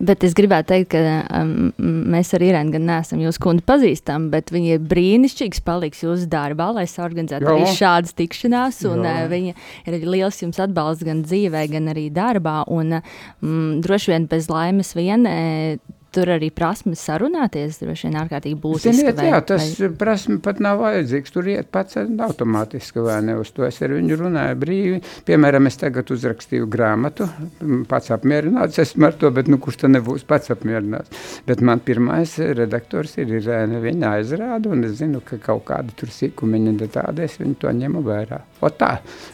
Bet 0.00 0.24
es 0.24 0.32
gribētu 0.36 0.70
teikt, 0.72 0.94
ka 0.94 1.00
um, 1.42 1.70
mēs 2.14 2.32
ar 2.36 2.44
Irēnu 2.44 2.72
gan 2.72 2.86
neesam 2.88 3.20
jūsu 3.20 3.42
kundi 3.44 3.64
pazīstami, 3.68 4.30
bet 4.32 4.48
viņa 4.54 4.78
ir 4.78 4.86
brīnišķīgs 4.88 5.60
paliks 5.66 6.00
jūsu 6.06 6.28
darbā, 6.32 6.70
lai 6.78 6.86
organizētu 6.88 7.50
arī 7.52 7.68
šādas 7.76 8.16
tikšanās. 8.16 8.80
Un, 8.88 9.04
uh, 9.04 9.22
viņa 9.30 9.54
ir 9.90 10.08
liels 10.08 10.40
jums 10.40 10.60
atbalsts 10.62 11.04
gan 11.04 11.20
dzīvē, 11.26 11.66
gan 11.74 11.92
arī 11.92 12.08
darbā. 12.16 12.62
Un, 12.72 13.00
um, 13.00 13.80
droši 13.84 14.14
vien 14.14 14.28
bez 14.30 14.48
laimes 14.52 14.94
vien 14.96 15.28
tur 16.14 16.30
arī 16.34 16.50
prasme 16.54 16.96
sarunāties 16.98 17.78
droši 17.80 18.08
vien 18.08 18.18
ārkārtīgi 18.22 18.58
būtiski. 18.60 18.94
Ziniet, 18.98 19.18
vai, 19.20 19.28
jā, 19.30 19.40
tas 19.46 19.66
vai... 19.78 19.90
prasme 20.00 20.38
pat 20.42 20.60
nav 20.62 20.80
vajadzīgs. 20.82 21.34
Tur 21.34 21.50
iet 21.52 21.70
pats 21.72 21.98
automātiski 22.00 23.04
vai 23.04 23.20
ne 23.26 23.36
uz 23.40 23.52
to. 23.54 23.64
Es 23.66 23.80
ar 23.84 23.94
viņu 23.94 24.18
runāju 24.20 24.58
brīvi. 24.60 25.00
Piemēram, 25.28 25.68
es 25.70 25.78
tagad 25.80 26.10
uzrakstīju 26.14 26.68
grāmatu, 26.70 27.28
pats 27.90 28.12
apmierināts 28.14 28.80
esmu 28.82 29.08
ar 29.10 29.18
to, 29.20 29.30
bet 29.34 29.50
nu, 29.50 29.60
kurš 29.62 29.84
tad 29.84 29.94
nebūs 29.94 30.26
pats 30.28 30.52
apmierināts. 30.54 31.14
Bet 31.46 31.62
man 31.64 31.82
pirmais 31.84 32.36
redaktors 32.58 33.16
ir 33.20 33.34
Irēna. 33.40 33.80
Viņa 33.80 34.14
aizrāda 34.18 34.72
un 34.74 34.84
es 34.88 34.98
zinu, 35.00 35.22
ka 35.24 35.38
kaut 35.42 35.66
kāda 35.70 35.94
tur 35.96 36.10
sīkumiņa 36.14 36.90
tāda, 36.90 37.24
es 37.26 37.38
viņu 37.40 37.58
to 37.62 37.72
ņemu 37.76 38.02
vērā. 38.06 38.42
O 38.60 38.68
tā, 38.74 38.90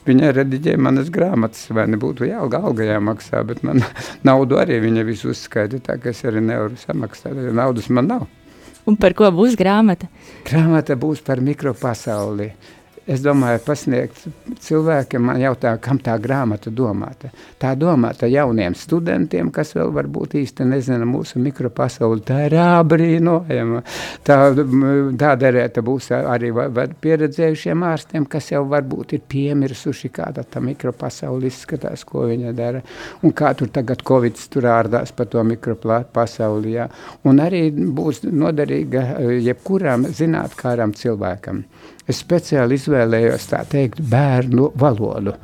viņa 0.07 0.31
rediģē 0.37 0.77
manas 0.79 1.09
grāmatas, 1.11 1.65
vai 1.75 1.87
nebūtu 1.91 2.29
jāalga 2.29 2.61
alga 2.63 2.87
jāmaksā, 2.87 3.43
bet 3.49 3.65
man 3.67 3.83
naudu 4.29 4.61
arī 4.61 4.79
viņa 4.85 5.07
visu 5.09 5.33
uzskaita, 5.33 5.81
tā 5.83 5.99
ka 6.03 6.13
es 6.13 6.23
arī 6.29 6.45
nevaru 6.45 6.66
nevaru 6.67 6.77
samaksāt. 6.81 7.37
Naudas 7.55 7.89
man 7.91 8.09
nav. 8.11 8.27
Un 8.87 8.97
par 8.97 9.15
ko 9.15 9.29
būs 9.35 9.57
grāmata? 9.59 10.09
Grāmata 10.47 10.97
būs 10.97 11.23
par 11.27 11.41
mikropasauli 11.41 12.53
es 13.07 13.23
domāju, 13.23 13.61
pasniegt 13.67 14.25
cilvēkiem, 14.63 15.23
man 15.29 15.39
jautā, 15.41 15.77
kam 15.83 16.01
tā 16.03 16.17
grāmata 16.23 16.71
domāta. 16.75 17.31
Tā 17.63 17.73
domāta 17.79 18.29
jauniem 18.31 18.75
studentiem, 18.79 19.51
kas 19.55 19.75
vēl 19.77 19.93
varbūt 19.95 20.37
īsti 20.41 20.67
nezina 20.67 21.07
mūsu 21.09 21.41
mikropasauli. 21.43 22.25
Tā 22.27 22.41
ir 22.49 22.57
ābrīnojama. 22.63 23.83
Tā, 24.27 24.39
tā 25.23 25.33
derēta 25.41 25.85
būs 25.87 26.11
arī 26.19 26.53
pieredzējušiem 27.03 27.87
ārstiem, 27.87 28.27
kas 28.31 28.51
jau 28.53 28.65
varbūt 28.71 29.17
ir 29.17 29.25
piemirsuši, 29.29 30.13
kāda 30.19 30.45
tā 30.45 30.63
mikropasauli 30.65 31.51
izskatās, 31.53 32.05
ko 32.09 32.27
viņa 32.31 32.55
dara. 32.57 32.83
Un 33.23 33.35
kā 33.37 33.55
tur 33.59 33.71
tagad 33.73 34.03
Covid 34.07 34.41
tur 34.51 34.71
ārdās 34.73 35.15
pa 35.17 35.29
to 35.31 35.45
mikropasauli. 35.47 36.77
Jā. 36.77 36.91
Un 37.27 37.43
arī 37.43 37.69
būs 37.71 38.25
noderīga 38.27 39.09
jebkuram 39.47 40.11
zinātkāram 40.11 40.95
cilvēkam. 40.97 41.65
Es 42.07 42.21
speciāli 42.23 42.79
izvēlējos 42.79 43.49
tā 43.51 43.65
teikt 43.67 44.03
bērnu 44.11 44.71
valodu. 44.79 45.35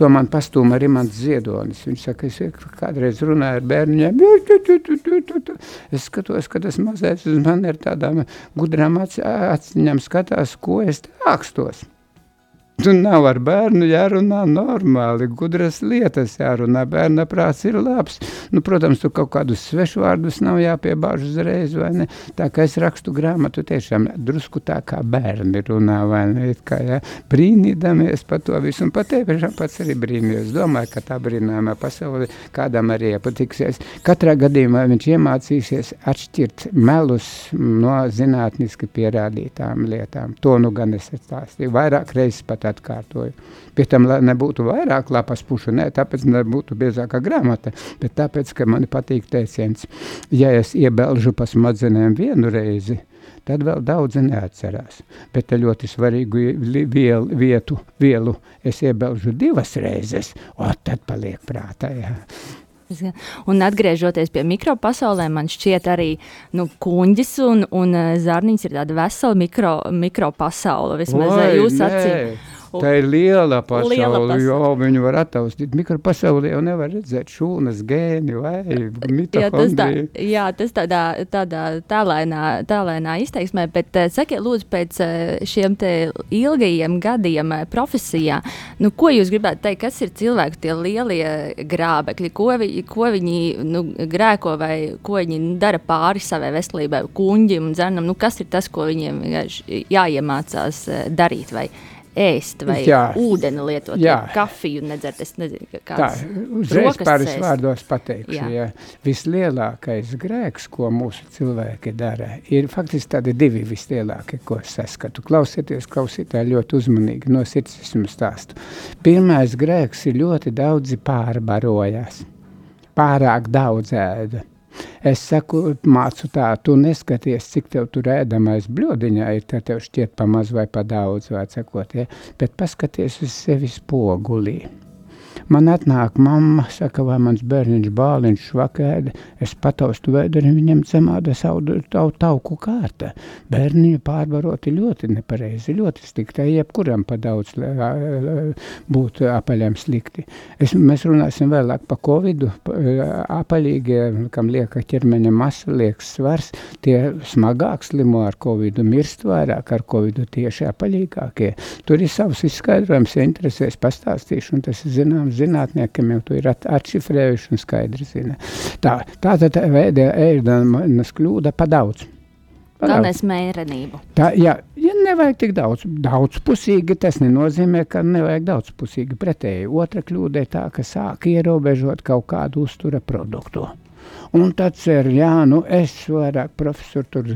To 0.00 0.08
man 0.12 0.28
pastūma 0.32 0.76
arī 0.78 0.88
mans 0.92 1.16
ziedonis. 1.16 1.82
Viņš 1.88 2.06
saka, 2.08 2.28
es 2.28 2.38
kādreiz 2.80 3.20
runāju 3.24 3.60
ar 3.60 3.68
bērniem. 3.72 4.20
Es 5.92 6.08
skatos, 6.08 6.48
ka 6.48 6.60
tas 6.64 6.80
mazais 6.80 7.24
uz 7.28 7.40
mani 7.44 7.72
ar 7.72 7.80
tādām 7.80 8.24
gudrām 8.56 9.00
aciņām 9.04 10.00
skatās, 10.04 10.56
ko 10.60 10.80
es 10.84 11.04
tā 11.08 11.36
Tu 12.80 12.92
nav 12.96 13.26
ar 13.28 13.36
bērnu 13.44 13.84
jārunā 13.84 14.44
normāli, 14.48 15.26
gudras 15.36 15.82
lietas 15.84 16.38
jārunā. 16.40 16.86
Bērna 16.88 17.26
prāts 17.28 17.66
ir 17.68 17.74
labs. 17.76 18.14
Nu, 18.54 18.62
protams, 18.64 19.02
tu 19.02 19.10
kaut 19.12 19.28
kādus 19.34 19.66
svešvārdus 19.68 20.38
nav 20.40 20.56
jāpiebāž 20.62 21.26
uzreiz? 21.26 21.74
Tā 22.38 22.46
kā 22.48 22.64
es 22.64 22.78
rakstu 22.80 23.12
grāmatu 23.12 23.64
tiešām 23.68 24.06
drusku 24.16 24.62
tā 24.64 24.78
kā 24.86 25.02
bērni 25.04 25.60
runā, 25.66 25.98
ne? 26.30 26.54
Kā, 26.64 26.78
ja? 26.86 27.00
Brīnīdamies 27.28 28.24
par 28.30 28.40
to 28.46 28.56
visu, 28.64 28.86
un 28.86 28.94
pat 28.96 29.12
tiešām 29.12 29.52
pats 29.58 29.82
arī 29.84 29.98
brīnījos. 30.00 30.54
Domāju, 30.56 30.92
ka 30.94 31.04
tā 31.10 31.20
brīnājumā 31.20 31.76
pasauli 31.80 32.30
kādam 32.56 32.94
arī 32.96 33.12
patiksies. 33.20 33.82
Katrā 34.06 34.38
gadījumā 34.40 34.86
viņš 34.94 35.10
iemācīsies 35.18 35.92
atšķirt 36.08 36.70
melus 36.72 37.28
no 37.52 38.00
zinātniski 38.08 38.88
pierādītām 38.88 39.84
lietām. 39.90 40.38
To 40.40 40.56
nu 40.62 40.72
gan 40.72 40.96
es 40.96 41.12
stāstīju. 41.12 41.76
Vairāk 41.76 42.16
reizes 42.16 42.40
pat 42.48 42.69
atkārtoju. 42.70 43.34
Pie 43.76 43.86
tam, 43.90 44.08
lai 44.10 44.20
nebūtu 44.24 44.66
vairāk 44.66 45.12
lapas 45.14 45.44
pušu, 45.46 45.74
ne 45.76 45.88
tāpēc, 45.94 46.24
ka 46.24 46.34
nebūtu 46.38 46.78
biezākā 46.80 47.20
grāmata, 47.24 47.74
bet 48.00 48.16
tāpēc, 48.18 48.54
ka 48.56 48.66
man 48.70 48.88
patīk 48.90 49.28
teiciens, 49.30 49.86
ja 50.34 50.52
es 50.56 50.74
iebelžu 50.78 51.34
pa 51.36 51.48
smadzenēm 51.50 52.16
vienu 52.18 52.52
reizi, 52.52 53.00
tad 53.48 53.64
vēl 53.66 53.82
daudzi 53.84 54.22
neatcerās. 54.26 55.02
Bet 55.34 55.50
te 55.50 55.58
ļoti 55.60 55.90
svarīgu 55.90 56.46
vielu, 56.90 57.38
vietu, 57.40 57.78
vielu 58.00 58.36
es 58.64 58.82
iebelžu 58.84 59.34
divas 59.36 59.76
reizes, 59.80 60.34
o 60.56 60.70
tad 60.84 61.06
paliek 61.08 61.40
prātā, 61.46 61.92
jā. 61.94 62.16
Un 63.46 63.62
atgriežoties 63.62 64.32
pie 64.34 64.42
mikropasaulē, 64.50 65.28
man 65.30 65.46
šķiet 65.50 65.86
arī 65.92 66.08
nu, 66.58 66.66
kuģis 66.82 67.36
un, 67.46 67.62
un 67.70 67.94
zārniņš 68.18 68.64
ir 68.66 68.78
tāda 68.80 68.96
vesela 68.98 69.38
mikro, 69.38 69.76
mikropasaule. 69.94 70.98
Vismaz 70.98 71.36
Oi, 71.36 71.52
jūs 71.60 71.78
nē. 71.78 71.92
Tā 72.78 72.92
ir 73.00 73.06
liela 73.10 73.60
pasaule, 73.66 73.96
Liela 73.96 74.20
pasaule. 74.20 74.44
jo 74.44 74.58
viņu 74.78 75.02
var 75.02 75.16
attaustīt. 75.24 75.74
Mikropasaulē 75.74 76.52
jau 76.52 76.60
nevar 76.62 76.92
redzēt 76.92 77.32
šūnas, 77.34 77.82
gēni 77.88 78.36
vai 78.38 78.60
Jā, 79.34 79.48
tas, 79.50 79.74
tā, 79.74 79.88
jā, 80.14 80.44
tas 80.54 80.74
tādā, 80.76 81.02
tādā 81.30 81.64
tālēnā, 81.90 82.44
tālēnā 82.70 83.16
izteiksmē, 83.24 83.66
bet 83.74 83.98
uh, 83.98 84.06
sakiet, 84.12 84.42
lūdzu, 84.44 84.68
pēc 84.70 85.00
uh, 85.02 85.42
šiem 85.50 85.74
te 85.80 85.92
ilgajiem 86.30 86.98
gadiem 87.02 87.54
uh, 87.56 87.66
profesijā, 87.70 88.40
nu, 88.78 88.92
ko 88.94 89.10
jūs 89.14 89.32
gribētu 89.34 89.64
teikt, 89.66 89.82
kas 89.86 90.00
ir 90.04 90.14
cilvēku 90.20 90.60
tie 90.62 90.74
lielie 90.78 91.66
grābekļi, 91.70 92.32
ko, 92.36 92.50
vi, 92.62 92.70
ko 92.86 93.10
viņi 93.16 93.40
nu, 93.66 93.84
grēko 94.10 94.56
vai 94.60 94.74
ko 95.02 95.18
viņi 95.18 95.56
dara 95.60 95.82
pāri 95.82 96.22
savai 96.22 96.52
veselībai, 96.54 97.04
kuņģim 97.18 97.70
un 97.70 97.74
dzernam, 97.74 98.06
nu, 98.06 98.14
kas 98.18 98.40
ir 98.44 98.50
tas, 98.52 98.70
ko 98.70 98.86
viņiem 98.90 99.22
jāiemācās 99.90 100.84
darīt 101.16 101.54
vai 101.56 101.68
ēst 102.18 102.64
vai 102.66 102.80
Jā. 102.82 103.12
ūdeni 103.18 103.62
lietot, 103.68 104.00
Jā. 104.02 104.16
kafiju 104.34 104.82
nedzert, 104.86 105.20
es 105.22 105.36
nezinu, 105.38 105.68
Tā, 105.70 105.80
kāds 105.86 106.24
uzreiz 106.26 106.88
brokas 106.90 107.06
pāris 107.06 107.30
ēst. 107.30 107.42
vārdos 107.44 107.84
pateikšu, 107.86 108.34
Jā. 108.34 108.48
ja 108.50 108.66
vislielākais 109.06 110.14
grēks, 110.20 110.66
ko 110.72 110.90
mūsu 110.94 111.28
cilvēki 111.36 111.94
dara, 111.96 112.32
ir 112.50 112.68
faktiski 112.72 113.14
tādi 113.16 113.34
divi 113.38 113.62
vislielākie, 113.68 114.40
ko 114.44 114.58
es 114.62 114.74
saskatu. 114.78 115.22
Klausieties, 115.26 115.86
klausītāji 115.90 116.50
ļoti 116.54 116.80
uzmanīgi 116.80 117.30
no 117.30 117.44
sirds 117.48 117.78
esmu 117.84 118.10
stāstu. 118.10 118.58
Pirmais 119.06 119.54
grēks 119.58 120.06
ir 120.10 120.18
ļoti 120.20 120.52
daudzi 120.56 120.98
pārbarojās, 120.98 122.24
pārāk 122.98 123.48
daudz 123.52 123.94
ēda. 123.94 124.42
Es 125.00 125.22
saku, 125.24 125.62
mācu 125.88 126.28
tā, 126.28 126.50
tu 126.60 126.74
neskaties, 126.76 127.46
cik 127.54 127.70
tev 127.72 127.86
tur 127.94 128.10
ēdamais 128.12 128.66
bļodiņā 128.68 129.30
ir, 129.38 129.46
tad 129.48 129.64
tev 129.70 129.80
šķiet 129.80 130.12
pa 130.12 130.26
maz 130.28 130.52
vai 130.52 130.66
pa 130.68 130.84
daudz, 130.84 131.30
vai 131.32 131.46
sakot, 131.48 131.96
ja? 131.96 132.04
bet 132.36 132.52
paskaties 132.60 133.16
uz 133.24 133.32
sevi 133.32 133.70
spogulī. 133.72 134.58
Man 135.50 135.66
atnāk 135.70 136.18
mamma, 136.20 136.66
saka, 136.70 137.02
vai 137.06 137.18
mans 137.22 137.42
bērniņš 137.46 137.90
bāliņš 137.96 138.46
švakēda, 138.50 139.14
es 139.42 139.54
pataustu 139.58 140.14
vēderi, 140.14 140.52
viņam 140.54 140.82
cemāda 140.86 141.34
savu 141.34 141.80
tavu 141.90 142.12
tauku 142.20 142.56
kārta. 142.60 143.12
Bērniņu 143.50 144.00
pārbaroti 144.06 144.72
ļoti 144.76 145.10
nepareizi, 145.14 145.74
ļoti 145.78 146.06
slikti, 146.06 146.46
jebkuram 146.54 147.04
pa 147.08 147.18
daudz 147.20 147.56
būtu 148.90 149.28
apaļiem 149.30 149.76
slikti. 149.80 150.26
Es, 150.60 150.74
mēs 150.74 151.06
runāsim 151.08 151.50
vēlāk 151.52 151.86
pa 151.90 151.98
covidu, 151.98 152.52
pa, 152.66 152.76
apaļīgie, 153.40 154.28
kam 154.34 154.52
lieka 154.52 154.84
ķermeņa 154.86 155.34
masa, 155.34 155.74
liekas 155.74 156.14
svars, 156.16 156.52
tie 156.84 156.96
smagāk 157.32 157.86
slimo 157.86 158.24
ar 158.28 158.38
covidu, 158.40 158.84
mirst 158.86 159.26
vairāk 159.26 159.74
ar 159.76 159.86
covidu 159.90 160.26
tieši 160.30 160.68
apaļīgākie. 160.70 161.52
Tur 161.88 162.02
ir 162.02 162.12
savs 162.12 162.44
izskaidrojums, 162.46 163.16
ja 163.18 163.26
interesēs 163.26 163.78
pastāstīšu, 163.80 164.56
un 164.58 164.64
tas 164.68 164.84
ir 164.86 164.96
zināms 165.00 165.19
zinātniekiem, 165.34 166.14
jau 166.14 166.22
to 166.28 166.38
ir 166.38 166.48
at 166.50 166.64
atšifrējuši 166.78 167.52
un 167.52 167.60
skaidri 167.60 168.06
zina. 168.08 168.38
Tā, 168.82 169.00
tā 169.20 169.36
tad 169.42 169.60
veida 169.72 170.08
ēdanas 170.16 171.12
kļūda. 171.16 171.52
Pa 171.56 171.68
daudz. 171.70 172.06
galvenais 172.80 173.20
mērenību. 173.26 173.98
Tā, 174.16 174.30
jā, 174.40 174.54
ja 174.80 174.92
nevajag 175.04 175.36
tik 175.42 175.52
daudz. 175.58 175.84
Daudzpusīgi 175.84 176.96
tas 177.02 177.20
nenozīmē, 177.20 177.84
ka 177.84 178.00
nevajag 178.06 178.46
daudzpusīgi. 178.48 179.18
Pretēji, 179.20 179.68
otra 179.68 180.00
kļūda 180.06 180.46
ir 180.46 180.48
tā, 180.54 180.64
ka 180.72 180.86
sāk 180.86 181.28
ierobežot 181.28 182.00
kaut 182.06 182.30
kādu 182.32 182.64
uztura 182.64 183.02
produktu. 183.04 183.66
Un 184.30 184.52
tad 184.54 184.76
cer, 184.78 185.08
jā, 185.10 185.28
nu 185.50 185.64
es 185.66 185.90
vairāk 186.06 186.52
profesoru 186.60 187.08
tur 187.10 187.30